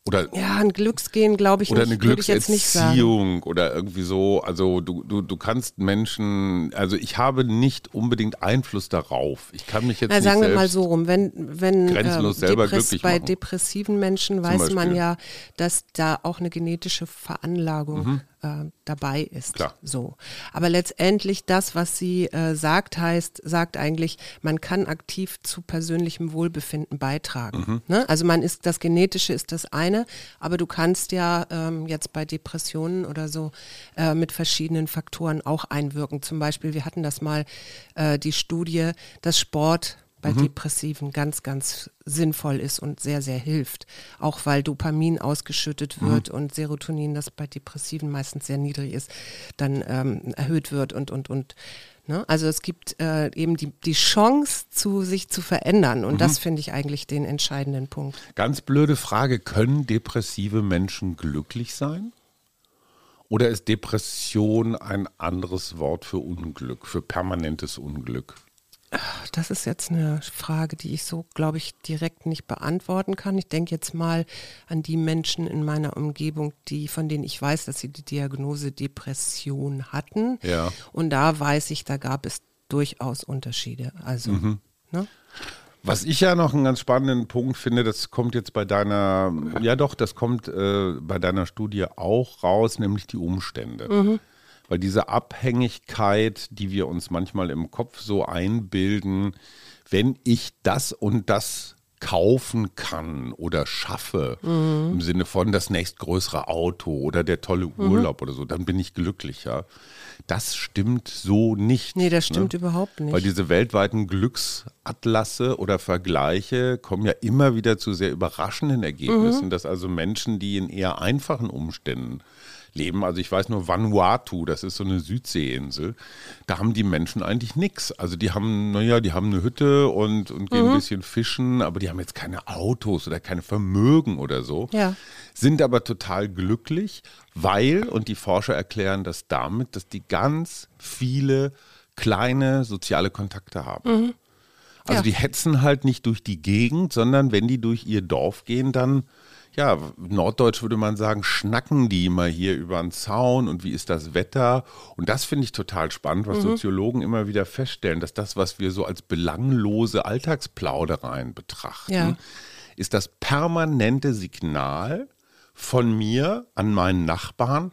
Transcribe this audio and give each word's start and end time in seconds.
Oder, 0.06 0.28
ja, 0.36 0.58
ein 0.58 0.74
Glücksgehen 0.74 1.38
glaube 1.38 1.64
ich 1.64 1.72
oder 1.72 1.86
nicht. 1.86 2.02
eine 2.02 2.04
würde 2.04 2.22
ich 2.22 2.28
jetzt 2.28 2.50
nicht 2.50 2.68
sagen. 2.68 2.94
Glückserziehung 2.94 3.44
oder 3.44 3.74
irgendwie 3.74 4.02
so. 4.02 4.42
Also 4.42 4.82
du, 4.82 5.02
du, 5.04 5.22
du 5.22 5.38
kannst 5.38 5.78
Menschen, 5.78 6.74
also 6.74 6.98
ich 6.98 7.18
habe 7.18 7.46
nicht 7.46 7.94
unbedingt 7.94 8.44
Einfluss 8.44 8.90
darauf. 8.90 9.50
Ich 9.54 9.66
kann 9.66 9.88
mich 9.88 10.02
jetzt 10.02 10.10
Na, 10.10 10.18
nicht 10.18 10.26
sagen 10.26 10.42
wir 10.42 10.50
mal 10.50 10.68
so 10.68 10.84
rum, 10.84 11.08
wenn, 11.08 11.32
wenn 11.36 11.88
grenzenlos 11.88 12.36
ähm, 12.42 12.48
selber 12.48 12.68
glücklich 12.68 13.02
bei 13.02 13.14
machen. 13.14 13.26
depressiven 13.28 13.98
Menschen 13.98 14.44
weiß 14.44 14.72
man 14.72 14.94
ja, 14.94 15.16
dass 15.56 15.86
da 15.94 16.20
auch 16.24 16.40
eine 16.40 16.50
genetische 16.50 17.08
Veranlagung 17.08 18.20
äh, 18.44 18.70
dabei 18.86 19.22
ist. 19.22 19.56
Klar. 19.56 19.74
So. 19.82 20.16
Aber 20.52 20.70
letztendlich 20.70 21.46
das, 21.46 21.76
was 21.76 21.98
sie 21.98 22.26
äh, 22.28 22.56
sagt, 22.56 22.98
heißt, 22.98 23.42
sagt 23.44 23.78
eigentlich, 23.78 24.18
man 24.42 24.62
kann 24.62 24.86
aktiv 24.86 25.40
zu 25.42 25.62
persönlichem 25.62 26.34
Wohlbefinden 26.34 27.00
beitragen. 27.00 27.64
Mhm. 27.66 27.82
Ne? 27.88 28.08
Also 28.10 28.26
man 28.26 28.44
ist, 28.44 28.66
das 28.66 28.80
Genetische 28.80 29.34
ist 29.34 29.52
das 29.52 29.66
eine, 29.66 30.06
aber 30.40 30.58
du 30.58 30.68
kannst 30.68 31.12
ja 31.12 31.46
ähm, 31.50 31.88
jetzt 31.88 32.14
bei 32.14 32.26
Depressionen 32.26 33.06
oder 33.06 33.30
so 33.30 33.52
äh, 33.96 34.14
mit 34.14 34.32
verschiedenen 34.32 34.88
Faktoren 34.88 35.42
auch 35.42 35.66
einwirken. 35.66 36.22
Zum 36.22 36.40
Beispiel, 36.40 36.74
wir 36.74 36.86
hatten 36.86 37.04
das 37.04 37.22
mal, 37.22 37.46
äh, 37.96 38.20
die 38.20 38.34
Studie, 38.34 38.92
dass 39.22 39.40
Sport 39.40 39.98
bei 40.24 40.32
Depressiven 40.32 41.12
ganz, 41.12 41.44
ganz 41.44 41.92
sinnvoll 42.06 42.60
ist 42.60 42.80
und 42.80 43.00
sehr, 43.00 43.22
sehr 43.22 43.38
hilft. 43.38 43.86
Auch 44.20 44.46
weil 44.46 44.64
Dopamin 44.64 45.20
ausgeschüttet 45.20 46.02
wird 46.02 46.30
und 46.30 46.56
Serotonin, 46.56 47.14
das 47.14 47.30
bei 47.30 47.46
Depressiven 47.46 48.10
meistens 48.10 48.48
sehr 48.48 48.58
niedrig 48.58 48.94
ist, 48.94 49.12
dann 49.58 49.84
ähm, 49.88 50.34
erhöht 50.36 50.72
wird 50.72 50.94
und, 50.94 51.12
und, 51.12 51.30
und. 51.30 51.56
Ne? 52.08 52.28
Also 52.28 52.48
es 52.48 52.62
gibt 52.62 53.00
äh, 53.00 53.30
eben 53.36 53.58
die, 53.58 53.72
die 53.72 53.94
Chance, 53.94 54.66
zu, 54.70 55.04
sich 55.04 55.30
zu 55.30 55.42
verändern. 55.42 56.06
Und 56.06 56.20
das 56.20 56.40
finde 56.40 56.62
ich 56.62 56.74
eigentlich 56.74 57.06
den 57.06 57.26
entscheidenden 57.26 57.88
Punkt. 57.88 58.18
Ganz 58.36 58.62
blöde 58.62 58.96
Frage, 58.96 59.40
können 59.40 59.86
depressive 59.86 60.62
Menschen 60.62 61.16
glücklich 61.18 61.76
sein? 61.76 62.14
Oder 63.30 63.50
ist 63.50 63.68
Depression 63.68 64.76
ein 64.76 65.08
anderes 65.18 65.78
Wort 65.78 66.06
für 66.06 66.20
Unglück, 66.20 66.86
für 66.86 67.02
permanentes 67.02 67.78
Unglück? 67.78 68.36
Das 69.32 69.50
ist 69.50 69.66
jetzt 69.66 69.92
eine 69.92 70.22
Frage, 70.22 70.76
die 70.76 70.94
ich 70.94 71.04
so, 71.04 71.26
glaube 71.34 71.58
ich, 71.58 71.74
direkt 71.80 72.26
nicht 72.26 72.46
beantworten 72.46 73.16
kann. 73.16 73.38
Ich 73.38 73.48
denke 73.48 73.72
jetzt 73.72 73.94
mal 73.94 74.26
an 74.68 74.84
die 74.84 74.98
Menschen 74.98 75.48
in 75.48 75.64
meiner 75.66 75.98
Umgebung, 75.98 76.54
die, 76.68 76.88
von 76.88 77.10
denen 77.10 77.24
ich 77.24 77.42
weiß, 77.42 77.66
dass 77.66 77.80
sie 77.80 77.90
die 77.90 78.04
Diagnose 78.04 78.72
Depression 78.72 79.86
hatten. 79.92 80.40
Ja. 80.44 80.72
Und 80.92 81.10
da 81.10 81.40
weiß 81.40 81.72
ich, 81.72 81.84
da 81.84 81.98
gab 81.98 82.26
es 82.26 82.42
durchaus 82.70 83.24
Unterschiede. 83.24 83.92
Also, 84.04 84.32
Mhm. 84.32 84.60
ne? 84.92 85.08
Was 85.86 86.06
ich 86.06 86.22
ja 86.22 86.34
noch 86.36 86.54
einen 86.54 86.64
ganz 86.64 86.80
spannenden 86.80 87.28
Punkt 87.28 87.58
finde, 87.58 87.84
das 87.84 88.10
kommt 88.10 88.36
jetzt 88.36 88.54
bei 88.54 88.64
deiner, 88.64 89.34
ja 89.62 89.76
doch, 89.76 89.96
das 89.96 90.16
kommt 90.16 90.48
äh, 90.48 90.94
bei 91.02 91.20
deiner 91.20 91.46
Studie 91.46 91.86
auch 91.98 92.42
raus, 92.42 92.80
nämlich 92.80 93.06
die 93.06 93.18
Umstände. 93.18 94.20
Weil 94.74 94.80
diese 94.80 95.08
Abhängigkeit, 95.08 96.48
die 96.50 96.72
wir 96.72 96.88
uns 96.88 97.12
manchmal 97.12 97.52
im 97.52 97.70
Kopf 97.70 98.00
so 98.00 98.26
einbilden, 98.26 99.36
wenn 99.88 100.18
ich 100.24 100.54
das 100.64 100.94
und 100.94 101.30
das 101.30 101.76
kaufen 102.00 102.74
kann 102.74 103.34
oder 103.34 103.68
schaffe, 103.68 104.40
im 104.42 105.00
Sinne 105.00 105.26
von 105.26 105.52
das 105.52 105.70
nächstgrößere 105.70 106.48
Auto 106.48 106.92
oder 106.92 107.24
der 107.24 107.42
tolle 107.42 107.68
Urlaub 107.68 108.24
oder 108.24 108.34
so, 108.34 108.46
dann 108.46 108.66
bin 108.66 108.80
ich 108.80 108.96
glücklicher. 108.96 109.68
Das 110.26 110.56
stimmt 110.56 111.08
so 111.08 111.56
nicht. 111.56 111.96
Nee, 111.96 112.10
das 112.10 112.32
ne? 112.32 112.36
stimmt 112.36 112.56
überhaupt 112.56 113.00
nicht. 113.00 113.14
Weil 113.14 113.22
diese 113.22 113.50
weltweiten 113.50 114.08
Glücksatlasse 114.08 115.60
oder 115.60 115.78
Vergleiche 115.78 116.80
kommen 116.80 117.06
ja 117.06 117.14
immer 117.22 117.56
wieder 117.56 117.78
zu 117.78 117.94
sehr 117.94 118.12
überraschenden 118.12 118.82
Ergebnissen, 118.82 119.52
dass 119.52 119.68
also 119.68 119.88
Menschen, 119.88 120.40
die 120.40 120.58
in 120.58 120.70
eher 120.70 121.00
einfachen 121.00 121.52
Umständen 121.52 122.22
leben, 122.76 123.04
also 123.04 123.20
ich 123.22 123.32
weiß 123.32 123.50
nur 123.50 123.68
Vanuatu, 123.68 124.46
das 124.46 124.64
ist 124.64 124.78
so 124.78 124.84
eine 124.84 125.00
Südseeinsel, 125.00 125.96
da 126.48 126.58
haben 126.58 126.74
die 126.74 126.84
Menschen 126.84 127.22
eigentlich 127.22 127.56
nichts. 127.56 127.92
Also 127.92 128.16
die 128.16 128.32
haben, 128.32 128.72
naja, 128.72 129.00
die 129.00 129.14
haben 129.14 129.28
eine 129.28 129.44
Hütte 129.44 129.88
und, 129.90 130.32
und 130.32 130.50
gehen 130.50 130.66
ein 130.66 130.74
bisschen 130.74 131.02
fischen, 131.04 131.62
aber 131.62 131.80
die 131.80 131.90
haben 131.90 132.00
jetzt 132.00 132.16
keine 132.16 132.48
Autos 132.48 133.08
oder 133.08 133.20
keine 133.20 133.42
Vermögen 133.42 134.18
oder 134.18 134.44
so 134.44 134.70
Ja. 134.72 134.96
sind 135.34 135.62
aber 135.62 135.84
total 135.84 136.30
glücklich, 136.30 137.04
weil, 137.36 137.88
und 137.88 138.08
die 138.08 138.16
Forscher 138.16 138.56
erklären 138.56 139.04
das 139.04 139.28
damit, 139.28 139.76
dass 139.76 139.88
die 139.88 140.02
ganz 140.08 140.68
viele 140.80 141.54
kleine 141.96 142.64
soziale 142.64 143.10
Kontakte 143.12 143.66
haben. 143.66 144.14
Also 144.86 144.98
Ja. 144.98 145.02
die 145.04 145.14
hetzen 145.14 145.62
halt 145.62 145.86
nicht 145.86 146.06
durch 146.08 146.24
die 146.24 146.42
Gegend, 146.42 146.92
sondern 146.92 147.32
wenn 147.32 147.48
die 147.48 147.62
durch 147.62 147.86
ihr 147.86 148.02
Dorf 148.02 148.46
gehen, 148.46 148.72
dann, 148.72 149.04
ja, 149.56 149.78
norddeutsch 149.98 150.62
würde 150.62 150.78
man 150.78 150.98
sagen, 150.98 151.24
schnacken 151.24 151.88
die 151.90 152.10
mal 152.10 152.30
hier 152.30 152.56
über 152.56 152.82
den 152.82 152.92
Zaun 152.92 153.48
und 153.48 153.64
wie 153.64 153.72
ist 153.72 153.90
das 153.90 154.14
Wetter. 154.14 154.64
Und 154.98 155.10
das 155.10 155.26
finde 155.26 155.44
ich 155.46 155.52
total 155.52 155.92
spannend, 155.92 156.26
was 156.28 156.42
Soziologen 156.42 157.02
immer 157.02 157.28
wieder 157.28 157.46
feststellen, 157.46 158.00
dass 158.00 158.14
das, 158.14 158.36
was 158.36 158.58
wir 158.60 158.72
so 158.72 158.86
als 158.86 159.02
belanglose 159.04 160.06
Alltagsplaudereien 160.06 161.34
betrachten, 161.34 161.94
Ja. 161.94 162.18
ist 162.76 162.94
das 162.94 163.08
permanente 163.08 164.14
Signal 164.14 165.08
von 165.54 165.96
mir 165.96 166.48
an 166.56 166.74
meinen 166.74 167.06
Nachbarn, 167.06 167.72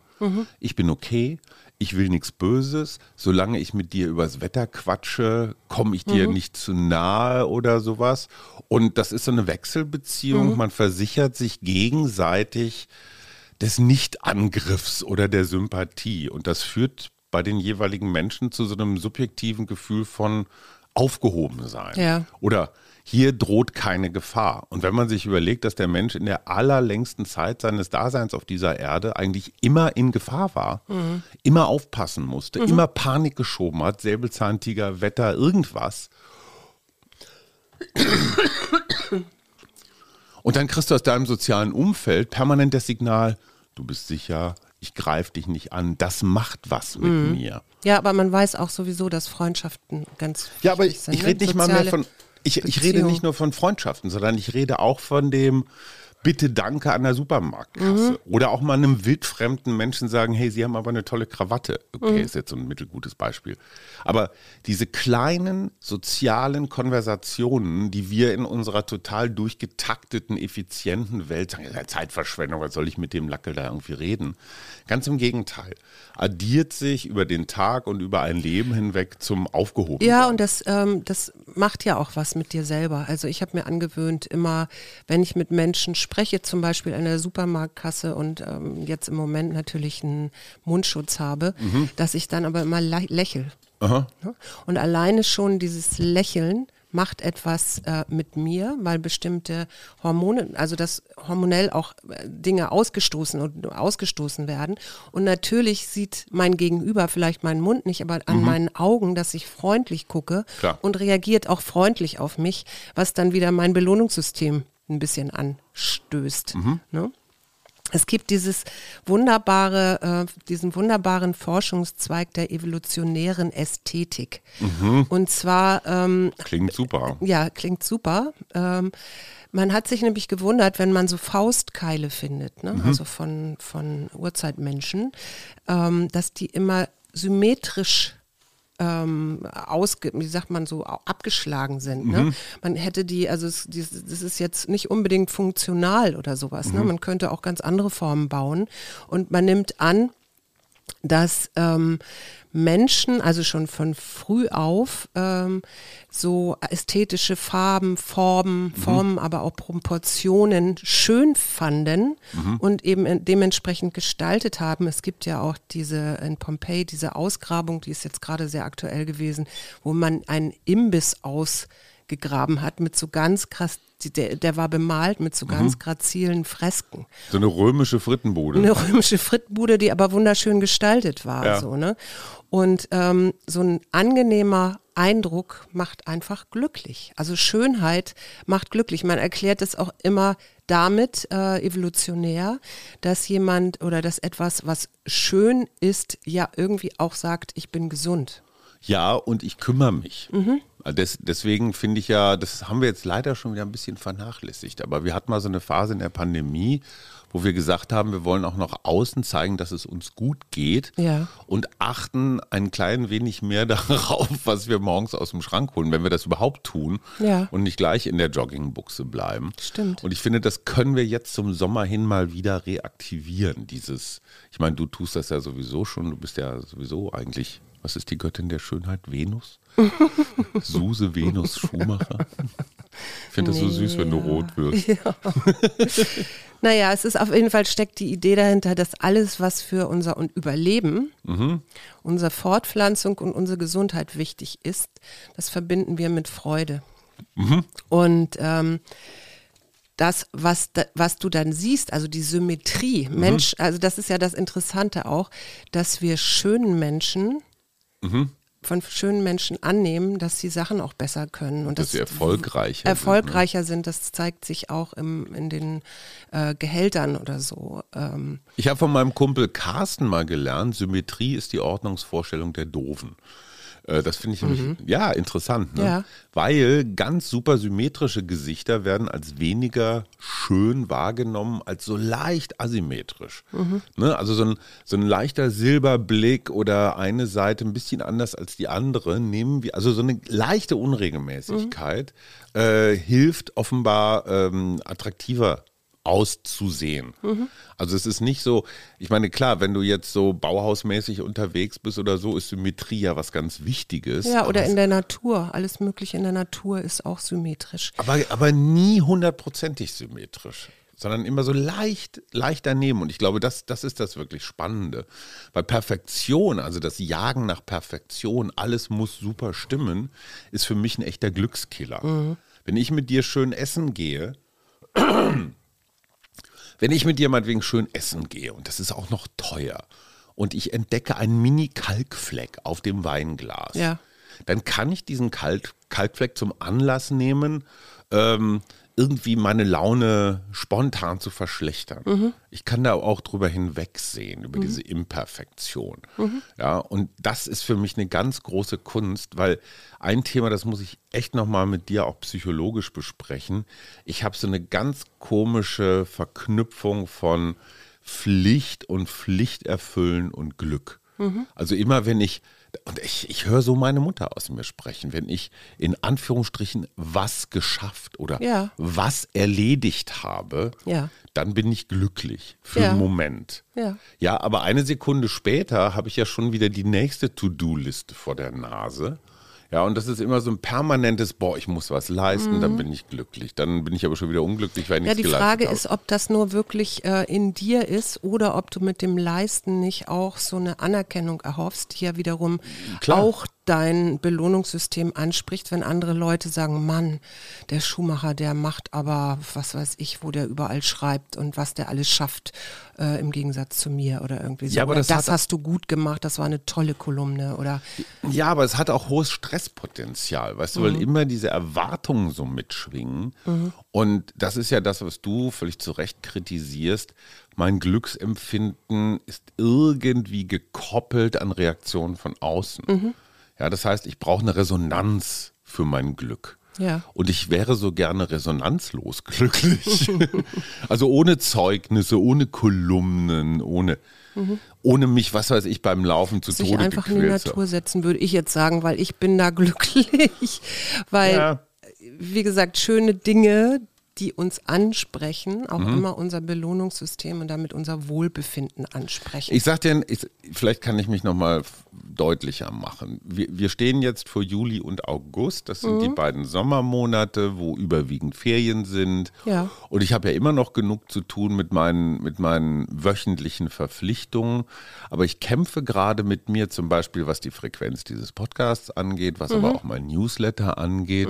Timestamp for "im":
75.07-75.17, 89.09-89.15, 264.93-265.35, 403.21-403.31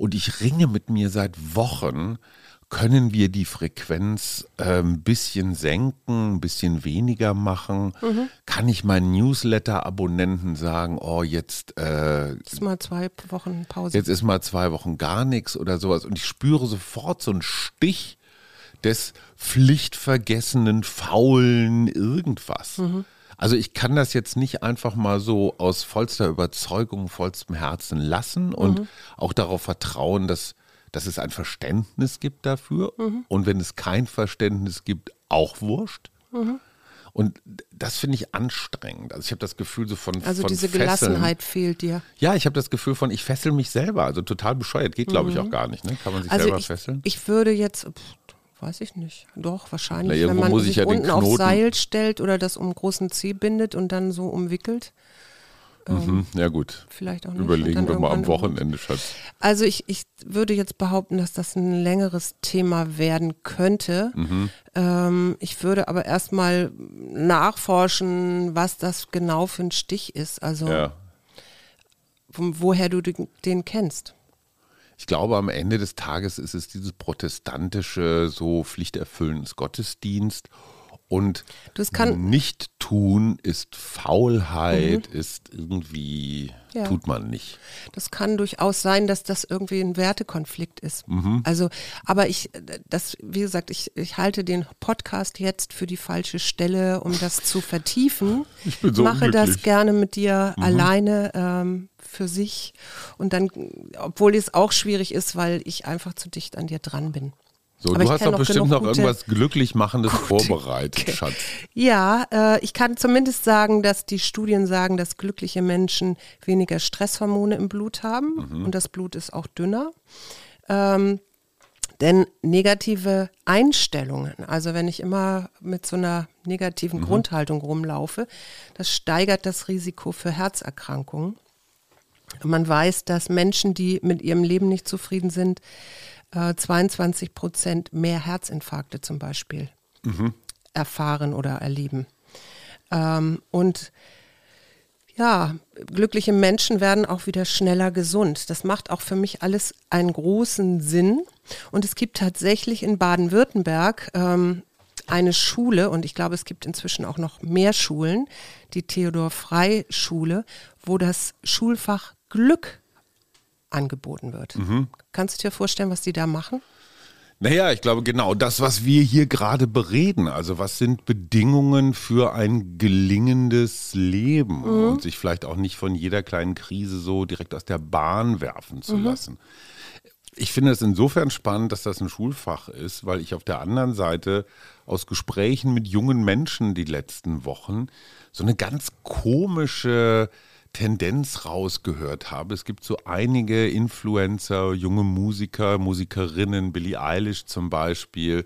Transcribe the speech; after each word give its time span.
Und 0.00 0.14
ich 0.14 0.40
ringe 0.40 0.66
mit 0.66 0.88
mir 0.88 1.10
seit 1.10 1.54
Wochen, 1.54 2.16
können 2.70 3.12
wir 3.12 3.28
die 3.28 3.44
Frequenz 3.44 4.46
äh, 4.56 4.78
ein 4.78 5.02
bisschen 5.02 5.54
senken, 5.54 6.36
ein 6.36 6.40
bisschen 6.40 6.84
weniger 6.86 7.34
machen? 7.34 7.92
Kann 8.46 8.66
ich 8.66 8.82
meinen 8.82 9.12
Newsletter-Abonnenten 9.12 10.56
sagen, 10.56 10.96
oh, 10.98 11.22
jetzt, 11.22 11.78
äh, 11.78 12.30
Jetzt 12.30 12.62
mal 12.62 12.78
zwei 12.78 13.10
Wochen 13.28 13.66
Pause. 13.68 13.98
jetzt 13.98 14.08
ist 14.08 14.22
mal 14.22 14.40
zwei 14.40 14.72
Wochen 14.72 14.96
gar 14.96 15.26
nichts 15.26 15.54
oder 15.54 15.76
sowas. 15.76 16.06
Und 16.06 16.16
ich 16.16 16.24
spüre 16.24 16.66
sofort 16.66 17.20
so 17.20 17.32
einen 17.32 17.42
Stich 17.42 18.16
des 18.82 19.12
pflichtvergessenen, 19.36 20.82
faulen 20.82 21.88
irgendwas. 21.88 22.80
Also 23.40 23.56
ich 23.56 23.72
kann 23.72 23.96
das 23.96 24.12
jetzt 24.12 24.36
nicht 24.36 24.62
einfach 24.62 24.94
mal 24.94 25.18
so 25.18 25.54
aus 25.56 25.82
vollster 25.82 26.26
Überzeugung, 26.26 27.08
vollstem 27.08 27.54
Herzen 27.56 27.98
lassen 27.98 28.52
und 28.52 28.86
auch 29.16 29.32
darauf 29.32 29.62
vertrauen, 29.62 30.28
dass, 30.28 30.54
dass 30.92 31.06
es 31.06 31.18
ein 31.18 31.30
Verständnis 31.30 32.20
gibt 32.20 32.44
dafür. 32.44 32.92
Und 33.28 33.46
wenn 33.46 33.58
es 33.58 33.76
kein 33.76 34.06
Verständnis 34.06 34.84
gibt, 34.84 35.12
auch 35.30 35.62
wurscht. 35.62 36.10
Und 37.12 37.40
das 37.72 37.98
finde 37.98 38.16
ich 38.16 38.34
anstrengend. 38.34 39.12
Also 39.14 39.24
ich 39.24 39.30
habe 39.32 39.40
das 39.40 39.56
Gefühl 39.56 39.88
so 39.88 39.96
von 39.96 40.22
also 40.22 40.42
von 40.42 40.48
diese 40.48 40.68
Fesseln. 40.68 40.82
Gelassenheit 40.82 41.42
fehlt 41.42 41.82
dir. 41.82 42.02
Ja, 42.18 42.34
ich 42.34 42.44
habe 42.44 42.54
das 42.54 42.70
Gefühl 42.70 42.94
von, 42.94 43.10
ich 43.10 43.24
fessel 43.24 43.52
mich 43.52 43.70
selber. 43.70 44.04
Also 44.04 44.22
total 44.22 44.54
bescheuert. 44.54 44.94
Geht, 44.94 45.08
glaube 45.08 45.30
ich, 45.30 45.38
auch 45.38 45.50
gar 45.50 45.66
nicht. 45.66 45.84
Ne? 45.84 45.96
Kann 46.04 46.12
man 46.12 46.22
sich 46.22 46.30
Also 46.30 46.44
selber 46.44 46.58
ich, 46.58 46.66
fesseln? 46.66 47.00
ich 47.04 47.26
würde 47.26 47.50
jetzt, 47.50 47.88
weiß 48.60 48.80
ich 48.82 48.96
nicht, 48.96 49.26
doch 49.36 49.72
wahrscheinlich, 49.72 50.22
Na, 50.22 50.28
wenn 50.28 50.36
man 50.36 50.50
muss 50.50 50.62
ich 50.62 50.68
sich 50.68 50.76
ja 50.76 50.84
unten 50.86 51.10
auf 51.10 51.36
Seil 51.36 51.72
stellt 51.74 52.20
oder 52.20 52.38
das 52.38 52.56
um 52.56 52.64
einen 52.66 52.74
großen 52.74 53.10
Zeh 53.10 53.32
bindet 53.32 53.74
und 53.74 53.92
dann 53.92 54.12
so 54.12 54.26
umwickelt. 54.28 54.92
Mhm. 55.88 56.26
Ja 56.34 56.48
gut. 56.48 56.86
Vielleicht 56.90 57.26
auch 57.26 57.32
nicht. 57.32 57.40
Überlegen 57.42 57.88
wir 57.88 57.98
mal 57.98 58.12
am 58.12 58.26
Wochenende, 58.26 58.78
Schatz. 58.78 59.14
Also 59.40 59.64
ich, 59.64 59.84
ich 59.88 60.02
würde 60.24 60.52
jetzt 60.54 60.78
behaupten, 60.78 61.16
dass 61.18 61.32
das 61.32 61.56
ein 61.56 61.82
längeres 61.82 62.34
Thema 62.42 62.98
werden 62.98 63.42
könnte. 63.42 64.12
Mhm. 64.14 64.50
Ähm, 64.74 65.36
ich 65.40 65.62
würde 65.64 65.88
aber 65.88 66.04
erstmal 66.04 66.70
nachforschen, 66.76 68.54
was 68.54 68.76
das 68.76 69.10
genau 69.10 69.46
für 69.46 69.62
ein 69.64 69.70
Stich 69.70 70.14
ist. 70.14 70.42
Also 70.42 70.68
Ja. 70.68 70.92
von 72.30 72.60
woher 72.60 72.88
du 72.88 73.00
den, 73.00 73.28
den 73.44 73.64
kennst. 73.64 74.14
Ich 75.00 75.06
glaube, 75.06 75.38
am 75.38 75.48
Ende 75.48 75.78
des 75.78 75.94
Tages 75.94 76.38
ist 76.38 76.52
es 76.52 76.68
dieses 76.68 76.92
protestantische, 76.92 78.28
so 78.28 78.64
pflichterfüllendes 78.64 79.56
Gottesdienst. 79.56 80.50
Und 81.08 81.46
Das 81.72 81.90
kann- 81.90 82.26
nicht 82.28 82.66
tun 82.78 83.38
ist 83.42 83.74
Faulheit, 83.76 85.06
ist 85.06 85.54
irgendwie, 85.54 86.52
Ja. 86.72 86.86
tut 86.86 87.06
man 87.06 87.28
nicht. 87.28 87.58
Das 87.92 88.10
kann 88.10 88.36
durchaus 88.36 88.82
sein, 88.82 89.06
dass 89.06 89.22
das 89.22 89.44
irgendwie 89.44 89.80
ein 89.80 89.96
Wertekonflikt 89.96 90.80
ist. 90.80 91.06
Mhm. 91.08 91.42
Also, 91.44 91.68
aber 92.04 92.28
ich, 92.28 92.50
das, 92.88 93.16
wie 93.22 93.40
gesagt, 93.40 93.70
ich, 93.70 93.90
ich 93.96 94.16
halte 94.18 94.44
den 94.44 94.66
Podcast 94.78 95.40
jetzt 95.40 95.72
für 95.72 95.86
die 95.86 95.96
falsche 95.96 96.38
Stelle, 96.38 97.00
um 97.00 97.18
das 97.18 97.42
zu 97.42 97.60
vertiefen. 97.60 98.46
Ich 98.64 98.78
bin 98.80 98.94
so 98.94 99.02
Mache 99.02 99.30
das 99.30 99.48
unglücklich. 99.48 99.56
Mhm. 99.56 99.62
gerne 99.62 99.92
mit 99.92 100.16
dir 100.16 100.54
alleine 100.58 101.32
ähm, 101.34 101.88
für 101.98 102.28
sich. 102.28 102.74
Und 103.18 103.32
dann, 103.32 103.48
obwohl 103.98 104.34
es 104.34 104.52
auch 104.54 104.72
schwierig 104.72 105.12
ist, 105.14 105.34
weil 105.34 105.62
ich 105.64 105.86
einfach 105.86 106.14
zu 106.14 106.28
dicht 106.28 106.56
an 106.58 106.66
dir 106.66 106.78
dran 106.78 107.12
bin. 107.12 107.32
So, 107.82 107.94
Aber 107.94 108.04
du 108.04 108.10
hast 108.10 108.26
doch 108.26 108.36
bestimmt 108.36 108.68
noch 108.68 108.82
irgendwas 108.82 109.24
glücklich 109.24 109.74
machendes 109.74 110.12
vorbereitet, 110.12 111.14
Schatz. 111.14 111.34
Ja, 111.72 112.26
äh, 112.30 112.60
ich 112.60 112.74
kann 112.74 112.98
zumindest 112.98 113.42
sagen, 113.42 113.82
dass 113.82 114.04
die 114.04 114.18
Studien 114.18 114.66
sagen, 114.66 114.98
dass 114.98 115.16
glückliche 115.16 115.62
Menschen 115.62 116.18
weniger 116.44 116.78
Stresshormone 116.78 117.54
im 117.54 117.70
Blut 117.70 118.02
haben 118.02 118.64
und 118.64 118.74
das 118.74 118.88
Blut 118.88 119.14
ist 119.14 119.32
auch 119.32 119.46
dünner. 119.46 119.92
Ähm, 120.68 121.20
denn 122.02 122.26
negative 122.42 123.30
Einstellungen, 123.46 124.44
also 124.46 124.74
wenn 124.74 124.86
ich 124.86 125.00
immer 125.00 125.48
mit 125.60 125.86
so 125.86 125.96
einer 125.96 126.28
negativen 126.44 127.00
Grundhaltung 127.00 127.60
rumlaufe, 127.60 128.26
das 128.74 128.90
steigert 128.90 129.46
das 129.46 129.68
Risiko 129.68 130.12
für 130.12 130.30
Herzerkrankungen. 130.30 131.36
Man 132.42 132.66
weiß, 132.66 133.04
dass 133.04 133.28
Menschen, 133.28 133.74
die 133.74 134.00
mit 134.02 134.22
ihrem 134.22 134.44
Leben 134.44 134.68
nicht 134.68 134.86
zufrieden 134.86 135.30
sind, 135.30 135.60
äh, 136.32 136.54
22 136.54 137.34
Prozent 137.34 137.92
mehr 137.92 138.24
Herzinfarkte 138.24 139.00
zum 139.00 139.18
Beispiel 139.18 139.68
erfahren 140.72 141.34
oder 141.34 141.56
erleben. 141.56 142.06
Ähm, 142.90 143.42
und 143.50 143.92
ja, 145.16 145.54
glückliche 145.74 146.32
Menschen 146.32 146.80
werden 146.80 147.04
auch 147.04 147.26
wieder 147.26 147.44
schneller 147.44 147.90
gesund. 147.90 148.48
Das 148.48 148.64
macht 148.64 148.90
auch 148.90 149.00
für 149.00 149.16
mich 149.16 149.42
alles 149.42 149.74
einen 149.90 150.12
großen 150.12 150.80
Sinn. 150.80 151.22
Und 151.72 151.84
es 151.84 151.94
gibt 151.94 152.16
tatsächlich 152.16 152.82
in 152.82 152.96
Baden-Württemberg 152.96 154.10
ähm, 154.14 154.62
eine 155.06 155.32
Schule, 155.32 155.90
und 155.90 156.04
ich 156.04 156.14
glaube, 156.14 156.34
es 156.34 156.44
gibt 156.44 156.64
inzwischen 156.64 157.04
auch 157.04 157.18
noch 157.18 157.42
mehr 157.42 157.72
Schulen, 157.72 158.28
die 158.74 158.84
Theodor-Frei-Schule, 158.84 160.44
wo 160.82 160.96
das 160.96 161.34
Schulfach 161.42 162.14
Glück 162.28 162.79
angeboten 163.70 164.32
wird. 164.32 164.56
Kannst 165.12 165.38
du 165.38 165.48
dir 165.48 165.52
vorstellen, 165.52 165.90
was 165.90 166.02
die 166.02 166.12
da 166.12 166.26
machen? 166.26 166.62
Naja, 167.42 167.72
ich 167.72 167.80
glaube 167.80 168.02
genau 168.02 168.34
das, 168.34 168.60
was 168.60 168.84
wir 168.84 169.02
hier 169.02 169.24
gerade 169.24 169.66
bereden. 169.66 170.28
Also 170.28 170.58
was 170.58 170.76
sind 170.76 171.06
Bedingungen 171.06 171.94
für 171.94 172.34
ein 172.34 172.76
gelingendes 172.76 173.94
Leben 173.94 174.62
und 174.62 175.00
sich 175.00 175.16
vielleicht 175.16 175.46
auch 175.46 175.56
nicht 175.56 175.76
von 175.76 175.94
jeder 175.94 176.22
kleinen 176.22 176.54
Krise 176.54 176.98
so 176.98 177.24
direkt 177.24 177.54
aus 177.54 177.64
der 177.64 177.78
Bahn 177.78 178.42
werfen 178.42 178.82
zu 178.82 178.98
lassen. 178.98 179.38
Ich 180.36 180.52
finde 180.52 180.70
es 180.70 180.82
insofern 180.82 181.30
spannend, 181.30 181.72
dass 181.72 181.82
das 181.82 182.02
ein 182.02 182.10
Schulfach 182.10 182.68
ist, 182.68 183.06
weil 183.06 183.20
ich 183.20 183.34
auf 183.34 183.42
der 183.42 183.60
anderen 183.60 183.94
Seite 183.94 184.44
aus 184.84 185.06
Gesprächen 185.06 185.72
mit 185.72 185.88
jungen 185.88 186.22
Menschen 186.24 186.74
die 186.74 186.84
letzten 186.84 187.46
Wochen 187.46 187.86
so 188.32 188.44
eine 188.44 188.54
ganz 188.54 188.92
komische 189.02 190.28
Tendenz 190.72 191.44
rausgehört 191.44 192.30
habe. 192.30 192.54
Es 192.54 192.64
gibt 192.64 192.84
so 192.84 192.96
einige 193.04 193.68
Influencer, 193.68 194.72
junge 194.72 195.02
Musiker, 195.04 195.78
Musikerinnen, 195.78 196.72
Billie 196.72 197.00
Eilish 197.00 197.44
zum 197.46 197.70
Beispiel, 197.70 198.44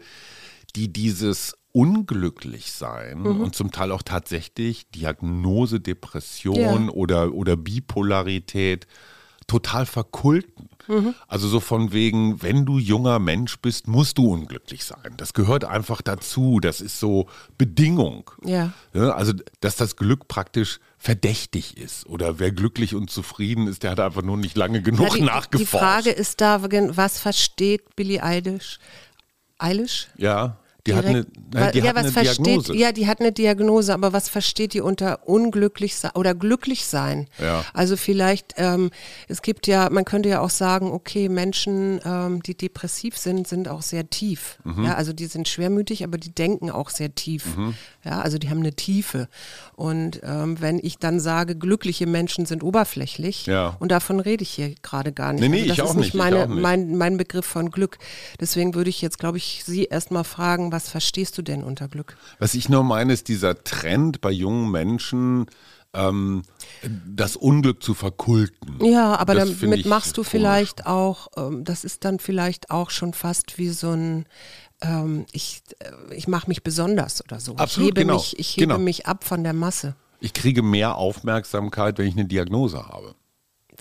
die 0.74 0.92
dieses 0.92 1.54
Unglücklichsein 1.72 3.22
und 3.22 3.54
zum 3.54 3.70
Teil 3.72 3.90
auch 3.92 4.02
tatsächlich 4.02 4.88
Diagnose 4.90 5.80
Depression 5.80 6.56
Ja. 6.87 6.88
oder, 6.92 7.32
oder 7.34 7.56
Bipolarität 7.56 8.87
total 9.46 9.84
verkulten. 9.84 10.70
Also 11.28 11.48
so 11.48 11.60
von 11.60 11.92
wegen, 11.92 12.42
wenn 12.42 12.64
du 12.64 12.78
junger 12.78 13.18
Mensch 13.18 13.58
bist, 13.58 13.88
musst 13.88 14.18
du 14.18 14.26
unglücklich 14.32 14.84
sein. 14.84 15.14
Das 15.16 15.34
gehört 15.34 15.64
einfach 15.64 16.00
dazu. 16.00 16.60
Das 16.60 16.80
ist 16.80 16.98
so 17.00 17.26
Bedingung. 17.58 18.30
Ja, 18.44 18.72
also, 19.10 19.32
dass 19.60 19.76
das 19.76 19.96
Glück 19.96 20.28
praktisch 20.28 20.78
verdächtig 21.04 21.76
ist. 21.76 22.06
Oder 22.06 22.38
wer 22.38 22.50
glücklich 22.50 22.94
und 22.94 23.10
zufrieden 23.10 23.66
ist, 23.68 23.82
der 23.82 23.90
hat 23.90 24.00
einfach 24.00 24.22
nur 24.22 24.38
nicht 24.38 24.56
lange 24.56 24.80
genug 24.80 25.08
Ja, 25.10 25.14
die, 25.16 25.20
nachgeforscht. 25.20 25.60
die 25.60 25.66
Frage 25.78 26.10
ist 26.10 26.40
da, 26.40 26.62
was 26.62 27.18
versteht 27.18 27.94
Billie 27.94 28.22
Eilish? 28.22 28.78
Eilish? 29.58 30.08
ja, 30.16 30.58
Die 30.86 30.94
hat 30.94 31.06
eine, 31.06 31.26
nein, 31.52 31.72
die 31.72 31.78
ja, 31.78 31.86
hat 31.86 31.96
eine 31.96 32.12
versteht, 32.12 32.46
Diagnose. 32.46 32.76
ja, 32.76 32.92
die 32.92 33.06
hat 33.06 33.20
eine 33.20 33.32
Diagnose, 33.32 33.94
aber 33.94 34.12
was 34.12 34.28
versteht 34.28 34.74
die 34.74 34.82
unter 34.82 35.26
unglücklich 35.26 35.96
sein 35.96 36.10
oder 36.14 36.34
glücklich 36.34 36.84
sein? 36.84 37.26
Ja. 37.40 37.64
Also 37.72 37.96
vielleicht, 37.96 38.54
ähm, 38.58 38.90
es 39.26 39.40
gibt 39.40 39.66
ja, 39.66 39.88
man 39.88 40.04
könnte 40.04 40.28
ja 40.28 40.40
auch 40.40 40.50
sagen, 40.50 40.92
okay, 40.92 41.30
Menschen, 41.30 42.00
ähm, 42.04 42.42
die 42.42 42.54
depressiv 42.54 43.16
sind, 43.16 43.48
sind 43.48 43.68
auch 43.68 43.80
sehr 43.80 44.10
tief. 44.10 44.58
Mhm. 44.64 44.84
Ja, 44.84 44.94
also 44.94 45.14
die 45.14 45.24
sind 45.26 45.48
schwermütig, 45.48 46.04
aber 46.04 46.18
die 46.18 46.34
denken 46.34 46.70
auch 46.70 46.90
sehr 46.90 47.14
tief. 47.14 47.46
Ja, 48.04 48.20
also 48.20 48.36
die 48.36 48.50
haben 48.50 48.58
eine 48.60 48.74
Tiefe. 48.74 49.28
Und 49.76 50.20
ähm, 50.22 50.60
wenn 50.60 50.78
ich 50.78 50.98
dann 50.98 51.18
sage, 51.18 51.56
glückliche 51.56 52.06
Menschen 52.06 52.44
sind 52.44 52.62
oberflächlich, 52.62 53.46
Ja. 53.46 53.76
und 53.80 53.90
davon 53.90 54.20
rede 54.20 54.42
ich 54.42 54.50
hier 54.50 54.74
gerade 54.82 55.12
gar 55.12 55.32
nicht. 55.32 55.40
Nee, 55.40 55.48
nee, 55.48 55.62
also 55.62 55.68
das 55.68 55.78
ich 55.78 55.84
ist 55.84 55.90
auch 55.90 55.94
nicht 55.94 56.04
nicht, 56.04 56.14
ich 56.14 56.20
meine, 56.20 56.44
auch 56.44 56.48
nicht. 56.48 56.60
Mein, 56.60 56.96
mein 56.98 57.16
Begriff 57.16 57.46
von 57.46 57.70
Glück. 57.70 57.96
Deswegen 58.38 58.74
würde 58.74 58.90
ich 58.90 59.00
jetzt, 59.00 59.18
glaube 59.18 59.38
ich, 59.38 59.62
Sie 59.64 59.84
erstmal 59.84 60.24
fragen, 60.24 60.70
was 60.74 60.88
verstehst 60.88 61.38
du 61.38 61.42
denn 61.42 61.62
unter 61.62 61.87
Glück? 61.88 62.16
Was 62.40 62.54
ich 62.54 62.68
nur 62.68 62.82
meine, 62.82 63.12
ist 63.12 63.28
dieser 63.28 63.62
Trend 63.62 64.20
bei 64.20 64.32
jungen 64.32 64.70
Menschen, 64.72 65.46
ähm, 65.94 66.42
das 67.06 67.37
Unglück 67.37 67.80
zu 67.80 67.94
verkulten. 67.94 68.84
Ja, 68.84 69.14
aber 69.16 69.34
Das 69.34 69.60
damit 69.60 69.87
machst 69.87 70.16
du 70.16 70.22
komisch. 70.22 70.30
vielleicht 70.30 70.87
auch, 70.87 71.28
ähm, 71.37 71.64
das 71.64 71.84
ist 71.84 72.04
dann 72.04 72.18
vielleicht 72.18 72.70
auch 72.70 72.90
schon 72.90 73.14
fast 73.14 73.56
wie 73.58 73.68
so 73.68 73.92
ein, 73.92 74.26
ähm, 74.80 75.26
ich, 75.30 75.62
äh, 75.78 76.14
ich 76.14 76.26
mache 76.26 76.48
mich 76.48 76.64
besonders 76.64 77.22
oder 77.24 77.38
so. 77.38 77.54
Absolut, 77.54 77.90
ich 77.90 77.90
hebe, 77.92 78.00
genau, 78.00 78.14
mich, 78.14 78.38
ich 78.38 78.56
hebe 78.56 78.66
genau. 78.66 78.78
mich 78.78 79.06
ab 79.06 79.22
von 79.22 79.44
der 79.44 79.52
Masse. 79.52 79.94
Ich 80.18 80.32
kriege 80.32 80.62
mehr 80.62 80.96
Aufmerksamkeit, 80.96 81.98
wenn 81.98 82.08
ich 82.08 82.14
eine 82.14 82.24
Diagnose 82.24 82.88
habe. 82.88 83.14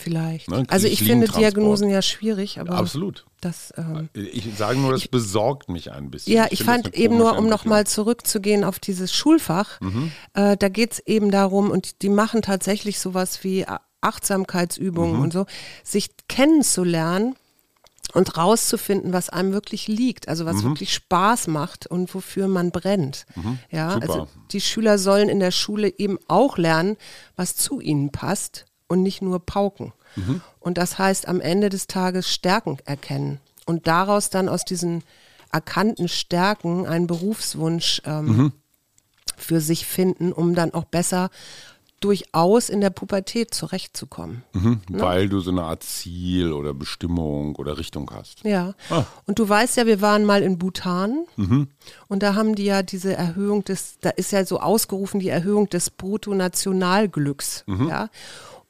Vielleicht. 0.03 0.49
Ne, 0.49 0.63
also 0.69 0.87
ich 0.87 0.99
finde. 1.03 1.27
Diagnosen 1.27 1.89
ja 1.89 2.01
schwierig, 2.01 2.59
aber 2.59 2.75
Absolut. 2.75 3.25
das. 3.41 3.73
Ähm, 3.77 4.09
Ich 4.13 4.45
sage 4.57 4.77
nur, 4.79 4.91
das 4.91 5.07
besorgt 5.07 5.69
mich 5.69 5.91
ein 5.91 6.11
bisschen. 6.11 6.33
Ja, 6.33 6.47
ich, 6.51 6.59
das 6.59 6.65
fand 6.65 6.93
eben 6.95 7.17
nur, 7.17 7.37
um 7.37 7.47
nochmal 7.47 7.87
zurückzugehen 7.87 8.63
auf 8.63 8.79
dieses 8.79 9.13
Schulfach, 9.13 9.79
Mhm. 9.81 10.11
äh, 10.33 10.57
da 10.57 10.69
geht 10.69 10.93
es 10.93 10.99
eben 11.05 11.31
darum, 11.31 11.71
und 11.71 12.01
die 12.01 12.09
machen 12.09 12.41
tatsächlich 12.41 12.99
sowas 12.99 13.43
wie 13.43 13.65
Achtsamkeitsübungen 14.01 15.15
Mhm. 15.17 15.21
und 15.21 15.33
so, 15.33 15.45
sich 15.83 16.09
kennenzulernen 16.27 17.35
und 18.13 18.37
rauszufinden, 18.37 19.13
was 19.13 19.29
einem 19.29 19.53
wirklich 19.53 19.87
liegt, 19.87 20.27
also 20.27 20.43
Mhm. 20.43 20.47
was 20.49 20.63
wirklich 20.63 20.93
Spaß 20.93 21.47
macht 21.47 21.87
und 21.87 22.13
wofür 22.13 22.47
man 22.47 22.71
brennt. 22.71 23.25
Ja, 23.71 23.91
Super. 23.93 24.01
also 24.03 24.27
die 24.51 24.61
Schüler 24.61 24.97
sollen 24.99 25.29
in 25.29 25.39
der 25.39 25.51
Schule 25.51 25.91
eben 25.97 26.19
auch 26.27 26.57
lernen, 26.57 26.97
was 27.35 27.55
zu 27.55 27.79
ihnen 27.79 28.11
passt 28.11 28.65
und 28.93 29.03
nicht 29.03 29.21
nur 29.21 29.39
pauken. 29.39 29.91
Und 30.59 30.77
das 30.77 30.97
heißt 30.99 31.27
am 31.27 31.41
Ende 31.41 31.69
des 31.69 31.87
Tages 31.87 32.29
Stärken 32.31 32.77
erkennen 32.85 33.39
und 33.65 33.87
daraus 33.87 34.29
dann 34.29 34.47
aus 34.47 34.63
diesen 34.63 35.03
erkannten 35.51 36.07
Stärken 36.07 36.85
einen 36.87 37.07
Berufswunsch 37.07 38.01
ähm, 38.05 38.51
für 39.35 39.59
sich 39.59 39.85
finden, 39.87 40.31
um 40.31 40.53
dann 40.53 40.73
auch 40.73 40.85
besser 40.85 41.29
durchaus 41.99 42.67
in 42.69 42.81
der 42.81 42.89
Pubertät 42.89 43.53
zurechtzukommen. 43.53 44.43
Mhm, 44.51 44.81
Weil 44.89 45.29
du 45.29 45.39
so 45.39 45.51
eine 45.51 45.63
Art 45.63 45.83
Ziel 45.83 46.51
oder 46.51 46.73
Bestimmung 46.73 47.55
oder 47.55 47.77
Richtung 47.77 48.11
hast. 48.13 48.43
Ja. 48.43 48.73
Ah. 48.89 49.05
Und 49.25 49.39
du 49.39 49.47
weißt 49.47 49.77
ja, 49.77 49.85
wir 49.85 50.01
waren 50.01 50.25
mal 50.25 50.43
in 50.43 50.57
Bhutan 50.59 51.25
Mhm. 51.37 51.69
und 52.09 52.21
da 52.21 52.35
haben 52.35 52.55
die 52.55 52.65
ja 52.65 52.83
diese 52.83 53.15
Erhöhung 53.15 53.63
des, 53.63 53.99
da 54.01 54.09
ist 54.09 54.31
ja 54.33 54.45
so 54.45 54.59
ausgerufen 54.59 55.21
die 55.21 55.29
Erhöhung 55.29 55.69
des 55.69 55.89
Bruttonationalglücks. 55.91 57.63
Mhm. 57.67 57.87
Ja. 57.87 58.09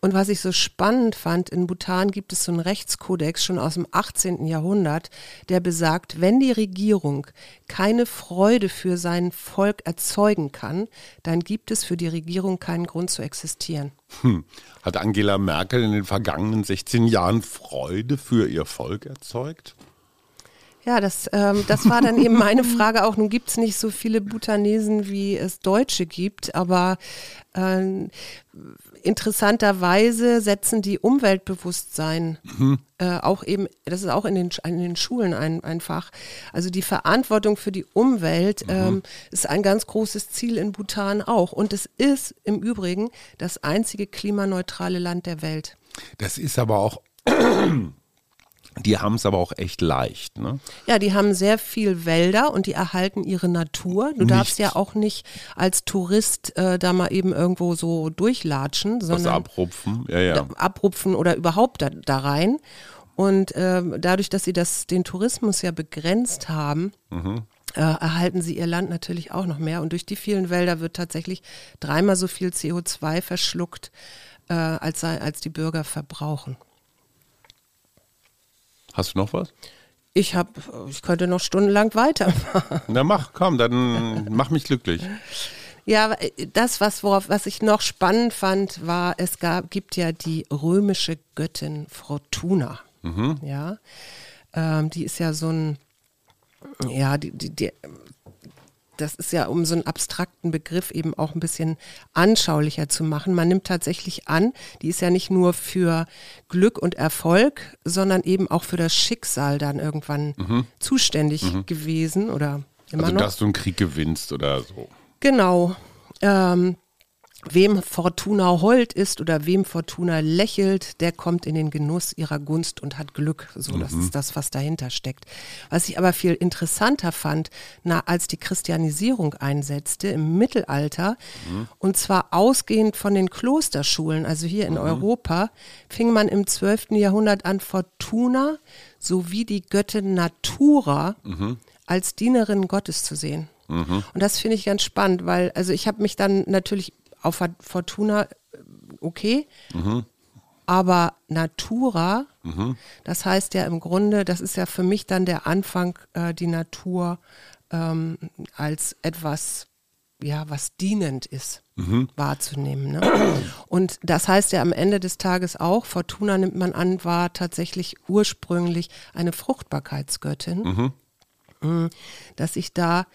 Und 0.03 0.13
was 0.13 0.27
ich 0.27 0.41
so 0.41 0.51
spannend 0.51 1.15
fand, 1.15 1.49
in 1.49 1.65
Bhutan 1.65 2.11
gibt 2.11 2.33
es 2.33 2.43
so 2.43 2.51
einen 2.51 2.59
Rechtskodex 2.59 3.45
schon 3.45 3.57
aus 3.57 3.75
dem 3.75 3.87
18. 3.91 4.45
Jahrhundert, 4.45 5.09
der 5.47 5.61
besagt, 5.61 6.19
wenn 6.19 6.41
die 6.41 6.51
Regierung 6.51 7.25
keine 7.69 8.05
Freude 8.05 8.67
für 8.67 8.97
sein 8.97 9.31
Volk 9.31 9.85
erzeugen 9.85 10.51
kann, 10.51 10.89
dann 11.23 11.39
gibt 11.39 11.71
es 11.71 11.85
für 11.85 11.95
die 11.95 12.09
Regierung 12.09 12.59
keinen 12.59 12.85
Grund 12.85 13.11
zu 13.11 13.21
existieren. 13.21 13.93
Hm. 14.23 14.43
Hat 14.81 14.97
Angela 14.97 15.37
Merkel 15.37 15.81
in 15.81 15.93
den 15.93 16.03
vergangenen 16.03 16.65
16 16.65 17.07
Jahren 17.07 17.41
Freude 17.41 18.17
für 18.17 18.49
ihr 18.49 18.65
Volk 18.65 19.05
erzeugt? 19.05 19.73
Ja, 20.85 20.99
das, 20.99 21.29
ähm, 21.31 21.63
das 21.69 21.87
war 21.87 22.01
dann 22.01 22.17
eben 22.17 22.33
meine 22.33 22.63
Frage 22.77 23.05
auch. 23.05 23.15
Nun 23.15 23.29
gibt 23.29 23.47
es 23.47 23.55
nicht 23.55 23.77
so 23.77 23.89
viele 23.89 24.19
Bhutanesen, 24.19 25.07
wie 25.07 25.37
es 25.37 25.59
Deutsche 25.59 26.05
gibt, 26.05 26.55
aber 26.55 26.97
ähm, 27.55 28.09
interessanterweise 29.03 30.41
setzen 30.41 30.81
die 30.81 30.99
Umweltbewusstsein 30.99 32.37
äh, 32.97 33.19
auch 33.19 33.43
eben, 33.43 33.67
das 33.85 34.01
ist 34.01 34.09
auch 34.09 34.25
in 34.25 34.35
den, 34.35 34.49
in 34.65 34.79
den 34.79 34.95
Schulen 34.95 35.33
ein, 35.33 35.63
ein 35.63 35.81
Fach, 35.81 36.11
also 36.51 36.69
die 36.69 36.81
Verantwortung 36.81 37.57
für 37.57 37.71
die 37.71 37.85
Umwelt 37.85 38.65
ähm, 38.67 39.03
ist 39.31 39.49
ein 39.49 39.63
ganz 39.63 39.87
großes 39.87 40.29
Ziel 40.29 40.57
in 40.57 40.71
Bhutan 40.71 41.21
auch. 41.21 41.51
Und 41.51 41.73
es 41.73 41.89
ist 41.97 42.35
im 42.43 42.61
Übrigen 42.61 43.09
das 43.37 43.63
einzige 43.63 44.07
klimaneutrale 44.07 44.99
Land 44.99 45.25
der 45.25 45.41
Welt. 45.41 45.77
Das 46.17 46.37
ist 46.37 46.57
aber 46.57 46.79
auch. 46.79 47.01
Die 48.79 48.97
haben 48.97 49.15
es 49.15 49.25
aber 49.25 49.37
auch 49.37 49.51
echt 49.55 49.81
leicht, 49.81 50.39
ne? 50.39 50.59
Ja, 50.87 50.99
die 50.99 51.13
haben 51.13 51.33
sehr 51.33 51.57
viel 51.57 52.05
Wälder 52.05 52.53
und 52.53 52.65
die 52.65 52.73
erhalten 52.73 53.23
ihre 53.23 53.47
Natur. 53.47 54.13
Du 54.17 54.25
darfst 54.25 54.59
ja 54.59 54.75
auch 54.75 54.95
nicht 54.95 55.25
als 55.55 55.85
Tourist 55.85 56.57
äh, 56.57 56.79
da 56.79 56.93
mal 56.93 57.11
eben 57.11 57.33
irgendwo 57.33 57.75
so 57.75 58.09
durchlatschen, 58.09 59.01
Was 59.01 59.07
sondern 59.07 59.33
abrupfen. 59.35 60.05
Ja, 60.09 60.19
ja. 60.19 60.47
abrupfen 60.55 61.15
oder 61.15 61.35
überhaupt 61.35 61.81
da, 61.81 61.89
da 61.89 62.17
rein. 62.17 62.57
Und 63.15 63.53
ähm, 63.55 63.95
dadurch, 63.99 64.29
dass 64.29 64.43
sie 64.43 64.53
das, 64.53 64.87
den 64.87 65.03
Tourismus 65.03 65.61
ja 65.61 65.71
begrenzt 65.71 66.49
haben, 66.49 66.91
äh, 67.75 67.79
erhalten 67.81 68.41
sie 68.41 68.57
ihr 68.57 68.67
Land 68.67 68.89
natürlich 68.89 69.31
auch 69.31 69.45
noch 69.45 69.59
mehr. 69.59 69.81
Und 69.81 69.91
durch 69.91 70.05
die 70.05 70.15
vielen 70.15 70.49
Wälder 70.49 70.79
wird 70.79 70.95
tatsächlich 70.95 71.43
dreimal 71.79 72.15
so 72.15 72.27
viel 72.27 72.49
CO2 72.49 73.21
verschluckt, 73.21 73.91
äh, 74.49 74.53
als, 74.53 75.03
als 75.03 75.41
die 75.41 75.49
Bürger 75.49 75.83
verbrauchen. 75.83 76.57
Hast 78.93 79.13
du 79.13 79.19
noch 79.19 79.33
was? 79.33 79.53
Ich 80.13 80.35
habe, 80.35 80.51
ich 80.89 81.01
könnte 81.01 81.27
noch 81.27 81.39
stundenlang 81.39 81.93
weitermachen. 81.95 82.81
Na 82.87 83.03
mach, 83.03 83.33
komm, 83.33 83.57
dann 83.57 84.27
mach 84.29 84.51
mich 84.51 84.63
glücklich. 84.63 85.01
Ja, 85.85 86.15
das, 86.53 86.79
was, 86.79 87.03
worauf, 87.03 87.27
was 87.29 87.45
ich 87.45 87.61
noch 87.61 87.81
spannend 87.81 88.31
fand, 88.31 88.85
war, 88.85 89.15
es 89.17 89.39
gab, 89.39 89.69
gibt 89.69 89.97
ja 89.97 90.11
die 90.11 90.45
römische 90.51 91.17
Göttin 91.35 91.87
Fortuna. 91.89 92.79
Ja, 93.41 93.79
ähm, 94.53 94.89
die 94.89 95.03
ist 95.03 95.19
ja 95.19 95.33
so 95.33 95.49
ein, 95.49 95.77
ja, 96.87 97.17
die, 97.17 97.31
die, 97.31 97.49
die, 97.49 97.71
das 98.97 99.15
ist 99.15 99.31
ja, 99.33 99.47
um 99.47 99.65
so 99.65 99.73
einen 99.75 99.85
abstrakten 99.87 100.51
Begriff 100.51 100.91
eben 100.91 101.13
auch 101.13 101.33
ein 101.35 101.39
bisschen 101.39 101.77
anschaulicher 102.13 102.89
zu 102.89 103.03
machen. 103.03 103.33
Man 103.33 103.47
nimmt 103.47 103.65
tatsächlich 103.65 104.27
an, 104.27 104.53
die 104.81 104.89
ist 104.89 105.01
ja 105.01 105.09
nicht 105.09 105.29
nur 105.31 105.53
für 105.53 106.05
Glück 106.49 106.77
und 106.77 106.95
Erfolg, 106.95 107.77
sondern 107.83 108.21
eben 108.23 108.49
auch 108.49 108.63
für 108.63 108.77
das 108.77 108.93
Schicksal 108.95 109.57
dann 109.57 109.79
irgendwann 109.79 110.65
zuständig 110.79 111.43
gewesen 111.65 112.29
oder 112.29 112.61
immer 112.91 113.03
Also, 113.03 113.15
noch. 113.15 113.21
dass 113.21 113.37
du 113.37 113.45
einen 113.45 113.53
Krieg 113.53 113.77
gewinnst 113.77 114.31
oder 114.31 114.61
so. 114.61 114.87
Genau. 115.19 115.75
Ähm, 116.21 116.75
wem 117.49 117.81
Fortuna 117.81 118.61
hold 118.61 118.93
ist 118.93 119.21
oder 119.21 119.45
wem 119.45 119.65
Fortuna 119.65 120.19
lächelt, 120.19 121.01
der 121.01 121.11
kommt 121.11 121.45
in 121.45 121.55
den 121.55 121.69
Genuss 121.69 122.13
ihrer 122.15 122.39
Gunst 122.39 122.81
und 122.81 122.97
hat 122.97 123.13
Glück. 123.13 123.49
So, 123.55 123.77
das 123.77 123.93
ist 123.93 124.15
das, 124.15 124.35
was 124.35 124.51
dahinter 124.51 124.89
steckt. 124.89 125.25
Was 125.69 125.89
ich 125.89 125.97
aber 125.97 126.13
viel 126.13 126.33
interessanter 126.33 127.11
fand, 127.11 127.49
na, 127.83 128.01
als 128.05 128.27
die 128.27 128.37
Christianisierung 128.37 129.33
einsetzte 129.35 130.09
im 130.09 130.37
Mittelalter, 130.37 131.17
und 131.79 131.97
zwar 131.97 132.27
ausgehend 132.31 132.95
von 132.95 133.13
den 133.13 133.29
Klosterschulen, 133.29 134.25
also 134.25 134.47
hier 134.47 134.67
in 134.67 134.77
Europa, 134.77 135.51
fing 135.89 136.11
man 136.11 136.27
im 136.27 136.47
12. 136.47 136.91
Jahrhundert 136.91 137.45
an, 137.45 137.59
Fortuna 137.59 138.57
sowie 138.99 139.45
die 139.45 139.61
Göttin 139.61 140.13
Natura 140.13 141.15
als 141.85 142.15
Dienerin 142.15 142.67
Gottes 142.67 143.03
zu 143.03 143.15
sehen. 143.15 143.49
Und 143.67 144.03
das 144.13 144.39
finde 144.39 144.55
ich 144.55 144.65
ganz 144.65 144.83
spannend, 144.83 145.25
weil, 145.25 145.51
also 145.55 145.73
ich 145.73 145.87
habe 145.87 146.01
mich 146.01 146.15
dann 146.15 146.43
natürlich 146.47 146.93
auf 147.23 147.35
Fort- 147.35 147.51
Fortuna, 147.61 148.23
äh, 148.23 148.27
okay, 149.01 149.47
aber 150.65 151.13
Natura, 151.27 152.25
das 153.03 153.25
heißt 153.25 153.53
ja 153.53 153.65
im 153.65 153.79
Grunde, 153.79 154.23
das 154.25 154.41
ist 154.41 154.55
ja 154.57 154.65
für 154.65 154.83
mich 154.83 155.05
dann 155.05 155.25
der 155.25 155.47
Anfang, 155.47 155.97
äh, 156.13 156.33
die 156.33 156.47
Natur 156.47 157.19
ähm, 157.71 158.17
als 158.55 158.95
etwas, 159.01 159.67
ja, 160.21 160.45
was 160.49 160.75
dienend 160.77 161.25
ist, 161.25 161.63
wahrzunehmen. 162.15 162.91
Ne? 162.91 163.01
Und 163.67 163.99
das 164.03 164.27
heißt 164.27 164.51
ja 164.51 164.61
am 164.61 164.71
Ende 164.71 164.99
des 164.99 165.17
Tages 165.17 165.55
auch, 165.55 165.85
Fortuna 165.85 166.37
nimmt 166.37 166.55
man 166.55 166.73
an, 166.73 167.03
war 167.03 167.33
tatsächlich 167.33 167.95
ursprünglich 168.07 168.89
eine 169.13 169.33
Fruchtbarkeitsgöttin 169.33 170.65
Mm, 171.61 171.87
dass 172.35 172.53
sich 172.53 172.73
da 172.73 173.07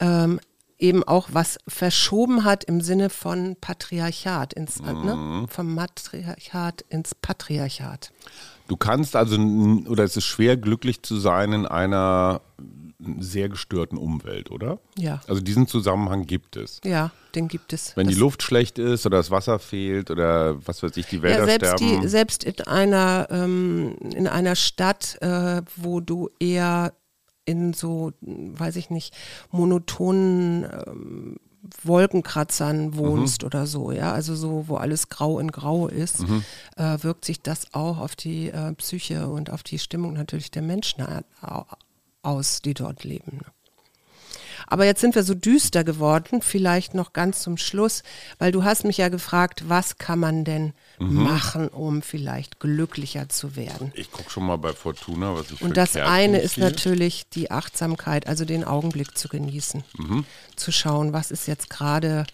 ähm, 0.00 0.38
eben 0.78 1.04
auch 1.04 1.28
was 1.32 1.58
verschoben 1.66 2.44
hat 2.44 2.64
im 2.64 2.80
Sinne 2.80 3.10
von 3.10 3.56
Patriarchat, 3.60 4.52
ins, 4.52 4.80
äh, 4.80 4.92
ne? 4.92 5.46
vom 5.48 5.74
Matriarchat 5.74 6.84
ins 6.88 7.14
Patriarchat. 7.14 8.12
Du 8.68 8.76
kannst 8.76 9.16
also, 9.16 9.36
oder 9.88 10.04
es 10.04 10.16
ist 10.16 10.24
schwer, 10.24 10.56
glücklich 10.56 11.02
zu 11.02 11.16
sein 11.16 11.52
in 11.52 11.66
einer 11.66 12.40
sehr 13.18 13.48
gestörten 13.48 13.98
Umwelt, 13.98 14.50
oder? 14.50 14.78
Ja. 14.98 15.20
Also 15.28 15.40
diesen 15.40 15.66
Zusammenhang 15.66 16.26
gibt 16.26 16.56
es. 16.56 16.80
Ja, 16.84 17.10
den 17.34 17.48
gibt 17.48 17.72
es. 17.72 17.96
Wenn 17.96 18.06
das 18.06 18.14
die 18.14 18.20
Luft 18.20 18.42
schlecht 18.42 18.78
ist 18.78 19.06
oder 19.06 19.18
das 19.18 19.30
Wasser 19.30 19.58
fehlt 19.58 20.10
oder 20.10 20.66
was 20.66 20.82
weiß 20.82 20.96
ich, 20.96 21.06
die 21.06 21.22
Wälder 21.22 21.40
ja, 21.40 21.44
selbst, 21.46 21.72
sterben. 21.76 22.00
die, 22.00 22.08
selbst 22.08 22.44
in 22.44 22.60
einer, 22.66 23.28
ähm, 23.30 23.96
in 24.00 24.26
einer 24.26 24.56
Stadt, 24.56 25.18
äh, 25.20 25.62
wo 25.76 26.00
du 26.00 26.30
eher 26.40 26.94
in 27.46 27.72
so, 27.72 28.12
weiß 28.20 28.76
ich 28.76 28.90
nicht, 28.90 29.14
monotonen 29.50 30.64
ähm, 30.86 31.36
Wolkenkratzern 31.82 32.96
wohnst 32.96 33.42
Mhm. 33.42 33.46
oder 33.46 33.66
so, 33.66 33.90
ja, 33.90 34.12
also 34.12 34.36
so, 34.36 34.68
wo 34.68 34.76
alles 34.76 35.08
grau 35.08 35.38
in 35.40 35.50
grau 35.50 35.88
ist, 35.88 36.20
Mhm. 36.20 36.44
äh, 36.76 36.98
wirkt 37.02 37.24
sich 37.24 37.40
das 37.42 37.74
auch 37.74 37.98
auf 37.98 38.14
die 38.14 38.50
äh, 38.50 38.72
Psyche 38.74 39.28
und 39.28 39.50
auf 39.50 39.62
die 39.62 39.78
Stimmung 39.78 40.12
natürlich 40.12 40.50
der 40.50 40.62
Menschen 40.62 41.04
aus, 42.22 42.62
die 42.62 42.74
dort 42.74 43.02
leben. 43.04 43.40
Aber 44.66 44.84
jetzt 44.84 45.00
sind 45.00 45.14
wir 45.14 45.22
so 45.22 45.34
düster 45.34 45.84
geworden, 45.84 46.42
vielleicht 46.42 46.94
noch 46.94 47.12
ganz 47.12 47.42
zum 47.42 47.56
Schluss, 47.56 48.02
weil 48.38 48.52
du 48.52 48.64
hast 48.64 48.84
mich 48.84 48.96
ja 48.98 49.08
gefragt, 49.08 49.64
was 49.68 49.98
kann 49.98 50.18
man 50.18 50.44
denn 50.44 50.72
Mhm. 50.98 51.22
machen, 51.24 51.68
um 51.68 52.00
vielleicht 52.02 52.58
glücklicher 52.58 53.28
zu 53.28 53.54
werden? 53.54 53.92
ich 53.94 54.10
gucke 54.10 54.30
schon 54.30 54.44
mal 54.46 54.56
bei 54.56 54.72
Fortuna, 54.72 55.34
was 55.34 55.50
ich 55.50 55.60
Und 55.62 55.76
das 55.76 55.92
Kärtchen 55.92 56.10
eine 56.12 56.38
ist 56.40 56.54
ziehe. 56.54 56.64
natürlich 56.64 57.28
die 57.28 57.50
Achtsamkeit, 57.50 58.26
also 58.26 58.44
den 58.44 58.64
Augenblick 58.64 59.16
zu 59.16 59.28
genießen, 59.28 59.84
Mhm. 59.98 60.24
zu 60.56 60.72
schauen, 60.72 61.12
was 61.12 61.30
ist 61.30 61.46
jetzt 61.46 61.68
gerade, 61.70 62.26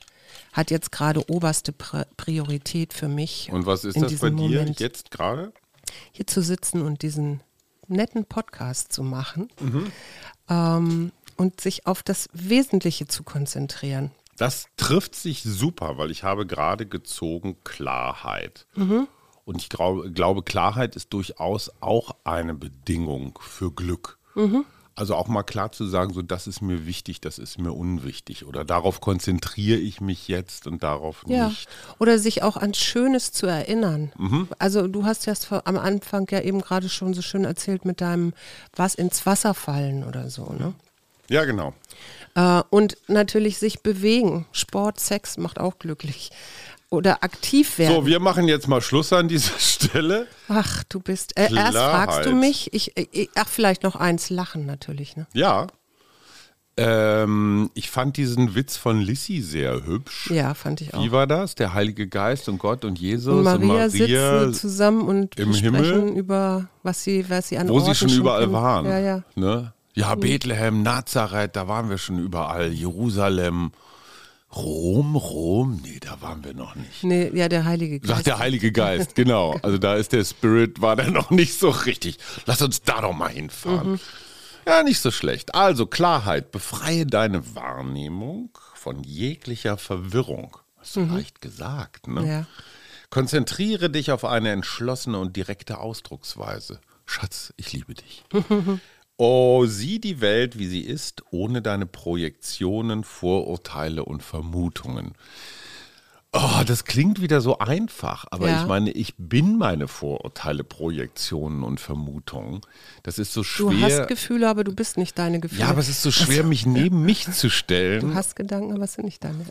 hat 0.52 0.70
jetzt 0.70 0.92
gerade 0.92 1.28
oberste 1.30 1.72
Pri- 1.72 2.06
Priorität 2.16 2.92
für 2.92 3.08
mich. 3.08 3.48
Und 3.52 3.66
was 3.66 3.84
ist 3.84 4.00
das 4.00 4.14
bei 4.20 4.30
dir 4.30 4.36
Moment. 4.36 4.80
jetzt 4.80 5.10
gerade? 5.10 5.52
Hier 6.12 6.26
zu 6.26 6.40
sitzen 6.40 6.82
und 6.82 7.02
diesen 7.02 7.40
netten 7.88 8.24
Podcast 8.24 8.92
zu 8.92 9.02
machen 9.02 9.50
Mhm. 9.60 9.92
ähm, 10.48 11.12
und 11.36 11.60
sich 11.60 11.86
auf 11.86 12.02
das 12.02 12.28
Wesentliche 12.32 13.06
zu 13.06 13.22
konzentrieren. 13.22 14.10
Das 14.36 14.66
trifft 14.76 15.14
sich 15.14 15.42
super, 15.42 15.98
weil 15.98 16.10
ich 16.10 16.24
habe 16.24 16.46
gerade 16.46 16.86
gezogen 16.86 17.56
Klarheit. 17.64 18.66
Mhm. 18.74 19.06
Und 19.44 19.60
ich 19.60 19.68
grau- 19.68 20.02
glaube, 20.12 20.42
Klarheit 20.42 20.96
ist 20.96 21.12
durchaus 21.12 21.70
auch 21.80 22.12
eine 22.24 22.54
Bedingung 22.54 23.38
für 23.42 23.70
Glück. 23.72 24.18
Mhm. 24.34 24.64
Also 24.94 25.14
auch 25.16 25.26
mal 25.26 25.42
klar 25.42 25.72
zu 25.72 25.86
sagen, 25.86 26.12
so 26.12 26.20
das 26.20 26.46
ist 26.46 26.60
mir 26.60 26.86
wichtig, 26.86 27.20
das 27.20 27.38
ist 27.38 27.58
mir 27.58 27.72
unwichtig. 27.72 28.44
Oder 28.44 28.64
darauf 28.64 29.00
konzentriere 29.00 29.78
ich 29.78 30.00
mich 30.02 30.28
jetzt 30.28 30.66
und 30.66 30.82
darauf 30.82 31.24
Ja, 31.26 31.48
nicht. 31.48 31.66
oder 31.98 32.18
sich 32.18 32.42
auch 32.42 32.56
an 32.58 32.74
Schönes 32.74 33.32
zu 33.32 33.46
erinnern. 33.46 34.12
Mhm. 34.18 34.48
Also 34.58 34.86
du 34.88 35.04
hast 35.06 35.24
ja 35.26 35.32
am 35.64 35.78
Anfang 35.78 36.26
ja 36.30 36.40
eben 36.40 36.60
gerade 36.60 36.88
schon 36.90 37.14
so 37.14 37.22
schön 37.22 37.44
erzählt 37.44 37.84
mit 37.86 38.00
deinem 38.02 38.34
was 38.76 38.94
ins 38.94 39.24
Wasser 39.24 39.54
fallen 39.54 40.04
oder 40.04 40.28
so, 40.30 40.52
ne? 40.52 40.74
Ja, 41.32 41.44
genau. 41.44 41.72
Äh, 42.34 42.62
und 42.70 42.96
natürlich 43.08 43.58
sich 43.58 43.80
bewegen. 43.80 44.46
Sport, 44.52 45.00
Sex 45.00 45.38
macht 45.38 45.58
auch 45.58 45.78
glücklich. 45.78 46.30
Oder 46.90 47.24
aktiv 47.24 47.78
werden. 47.78 47.94
So, 47.94 48.06
wir 48.06 48.20
machen 48.20 48.48
jetzt 48.48 48.68
mal 48.68 48.82
Schluss 48.82 49.14
an 49.14 49.28
dieser 49.28 49.54
Stelle. 49.58 50.26
ach, 50.48 50.84
du 50.84 51.00
bist. 51.00 51.38
Äh, 51.38 51.54
erst 51.54 51.72
fragst 51.72 52.26
du 52.26 52.32
mich. 52.32 52.72
Ich, 52.74 52.92
ich, 52.96 53.30
ach, 53.34 53.48
vielleicht 53.48 53.82
noch 53.82 53.96
eins 53.96 54.28
lachen 54.28 54.66
natürlich, 54.66 55.16
ne? 55.16 55.26
Ja. 55.32 55.68
Ähm, 56.76 57.70
ich 57.74 57.90
fand 57.90 58.16
diesen 58.16 58.54
Witz 58.54 58.76
von 58.76 59.00
Lissy 59.00 59.42
sehr 59.42 59.84
hübsch. 59.84 60.30
Ja, 60.30 60.54
fand 60.54 60.80
ich 60.80 60.94
auch. 60.94 61.02
Wie 61.02 61.12
war 61.12 61.26
das? 61.26 61.54
Der 61.54 61.74
Heilige 61.74 62.08
Geist 62.08 62.48
und 62.48 62.58
Gott 62.58 62.84
und 62.86 62.98
Jesus 62.98 63.36
und 63.36 63.44
Maria, 63.44 63.60
und 63.60 63.66
Maria 63.66 63.88
sitzen 63.90 64.54
zusammen 64.54 65.02
und 65.02 65.38
im 65.38 65.52
sprechen 65.52 65.74
Himmel, 65.84 66.16
über 66.16 66.68
was 66.82 67.04
sie, 67.04 67.28
was 67.28 67.48
sie 67.48 67.58
an 67.58 67.68
wo 67.68 67.78
sie 67.80 67.88
Orten 67.88 67.94
schon 67.94 68.18
überall 68.18 68.50
waren. 68.52 68.86
Ja, 68.86 68.98
ja. 68.98 69.22
Ne? 69.34 69.72
Ja, 69.94 70.14
Bethlehem, 70.14 70.82
Nazareth, 70.82 71.56
da 71.56 71.68
waren 71.68 71.90
wir 71.90 71.98
schon 71.98 72.18
überall. 72.18 72.72
Jerusalem, 72.72 73.72
Rom, 74.54 75.16
Rom, 75.16 75.80
nee, 75.82 75.98
da 76.00 76.20
waren 76.20 76.44
wir 76.44 76.54
noch 76.54 76.74
nicht. 76.74 77.04
Nee, 77.04 77.30
ja, 77.34 77.48
der 77.48 77.64
Heilige 77.64 78.00
Geist. 78.00 78.08
Sagt 78.08 78.26
der 78.26 78.38
Heilige 78.38 78.72
Geist, 78.72 79.14
genau. 79.14 79.58
Also 79.62 79.78
da 79.78 79.94
ist 79.94 80.12
der 80.12 80.24
Spirit, 80.24 80.80
war 80.80 80.96
der 80.96 81.10
noch 81.10 81.30
nicht 81.30 81.58
so 81.58 81.70
richtig. 81.70 82.18
Lass 82.46 82.60
uns 82.60 82.82
da 82.82 83.00
doch 83.00 83.12
mal 83.12 83.30
hinfahren. 83.30 83.92
Mhm. 83.92 84.00
Ja, 84.66 84.82
nicht 84.82 85.00
so 85.00 85.10
schlecht. 85.10 85.54
Also 85.54 85.86
Klarheit, 85.86 86.52
befreie 86.52 87.06
deine 87.06 87.54
Wahrnehmung 87.54 88.50
von 88.74 89.02
jeglicher 89.02 89.76
Verwirrung. 89.78 90.56
Hast 90.78 90.96
du 90.96 91.00
leicht 91.00 91.40
gesagt, 91.40 92.06
ne? 92.06 92.20
Mhm. 92.20 92.26
Ja. 92.26 92.46
Konzentriere 93.10 93.90
dich 93.90 94.10
auf 94.10 94.24
eine 94.24 94.50
entschlossene 94.50 95.18
und 95.18 95.36
direkte 95.36 95.78
Ausdrucksweise. 95.78 96.80
Schatz, 97.04 97.52
ich 97.56 97.72
liebe 97.72 97.94
dich. 97.94 98.24
Oh, 99.18 99.66
sieh 99.66 100.00
die 100.00 100.20
Welt, 100.20 100.58
wie 100.58 100.66
sie 100.66 100.80
ist, 100.80 101.22
ohne 101.30 101.62
deine 101.62 101.86
Projektionen, 101.86 103.04
Vorurteile 103.04 104.04
und 104.04 104.22
Vermutungen. 104.22 105.12
Oh, 106.34 106.62
das 106.66 106.86
klingt 106.86 107.20
wieder 107.20 107.42
so 107.42 107.58
einfach, 107.58 108.24
aber 108.30 108.48
Ja. 108.48 108.62
ich 108.62 108.66
meine, 108.66 108.90
ich 108.90 109.14
bin 109.18 109.58
meine 109.58 109.86
Vorurteile, 109.86 110.64
Projektionen 110.64 111.62
und 111.62 111.78
Vermutungen. 111.78 112.62
Das 113.02 113.18
ist 113.18 113.34
so 113.34 113.42
Du 113.42 113.44
schwer. 113.70 113.80
hast 114.00 114.08
Gefühle, 114.08 114.48
aber 114.48 114.64
du 114.64 114.74
bist 114.74 114.96
nicht 114.96 115.18
deine 115.18 115.40
Gefühle. 115.40 115.60
ja, 115.60 115.68
aber 115.68 115.80
es 115.80 115.90
ist 115.90 116.00
so 116.00 116.10
schwer, 116.10 116.42
mich 116.42 116.64
neben 116.66 117.02
mich 117.04 117.30
zu 117.32 117.48
Du 117.48 117.50
stellen. 117.50 118.14
hast 118.14 118.34
Gedanken, 118.34 118.72
aber 118.74 118.84
es 118.84 118.94
sind 118.94 119.04
nicht 119.04 119.22
deine. 119.22 119.44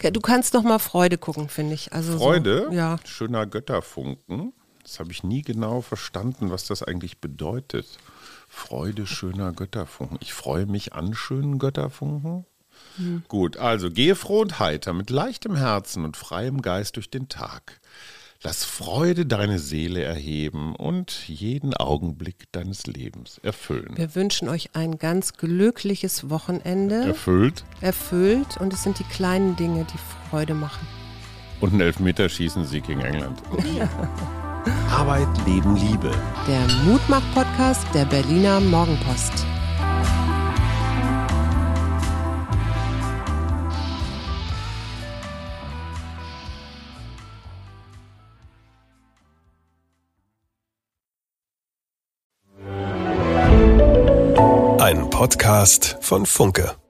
Äh, 0.00 0.12
Du 0.12 0.20
kannst 0.20 0.54
noch 0.54 0.62
mal 0.62 0.78
Freude 0.78 1.18
gucken, 1.18 1.50
finde 1.50 1.74
ich. 1.74 1.92
Also 1.92 2.16
Freude, 2.16 2.68
So, 2.70 2.74
ja. 2.74 2.96
schöner 3.04 3.44
Götterfunken. 3.44 4.54
Das 4.82 5.00
habe 5.00 5.12
ich 5.12 5.24
nie 5.24 5.42
genau 5.42 5.82
verstanden, 5.82 6.50
was 6.50 6.66
das 6.66 6.82
eigentlich 6.82 7.18
bedeutet. 7.18 7.86
Freude 8.54 9.06
schöner 9.06 9.52
Götterfunken. 9.52 10.16
Ich 10.20 10.32
freue 10.32 10.64
mich 10.66 10.92
an 10.94 11.14
schönen 11.14 11.58
Götterfunken. 11.58 12.46
Hm. 12.96 13.22
Gut, 13.28 13.56
also 13.56 13.90
gehe 13.90 14.14
froh 14.14 14.40
und 14.40 14.58
heiter 14.58 14.92
mit 14.92 15.10
leichtem 15.10 15.56
Herzen 15.56 16.04
und 16.04 16.16
freiem 16.16 16.62
Geist 16.62 16.96
durch 16.96 17.10
den 17.10 17.28
Tag. 17.28 17.80
Lass 18.42 18.64
Freude 18.64 19.26
deine 19.26 19.58
Seele 19.58 20.02
erheben 20.02 20.76
und 20.76 21.28
jeden 21.28 21.74
Augenblick 21.74 22.50
deines 22.52 22.86
Lebens 22.86 23.38
erfüllen. 23.42 23.96
Wir 23.96 24.14
wünschen 24.14 24.48
euch 24.48 24.70
ein 24.74 24.98
ganz 24.98 25.32
glückliches 25.34 26.30
Wochenende, 26.30 27.06
Erfüllt 27.06 27.64
erfüllt. 27.80 28.56
Und 28.58 28.72
es 28.72 28.82
sind 28.82 28.98
die 28.98 29.04
kleinen 29.04 29.56
Dinge, 29.56 29.84
die 29.92 30.28
Freude 30.30 30.54
machen. 30.54 30.86
und 31.60 31.72
ein 31.74 31.80
Elfmeterschießen-Sieg 31.80 32.86
gegen 32.86 33.00
England. 33.00 33.42
Arbeit, 34.90 35.28
Leben, 35.46 35.76
Liebe. 35.76 36.10
Der 36.46 36.66
Mutmach-Podcast 36.84 37.86
der 37.94 38.04
Berliner 38.04 38.60
Morgenpost. 38.60 39.46
Ein 54.78 55.08
Podcast 55.10 55.96
von 56.00 56.26
Funke. 56.26 56.83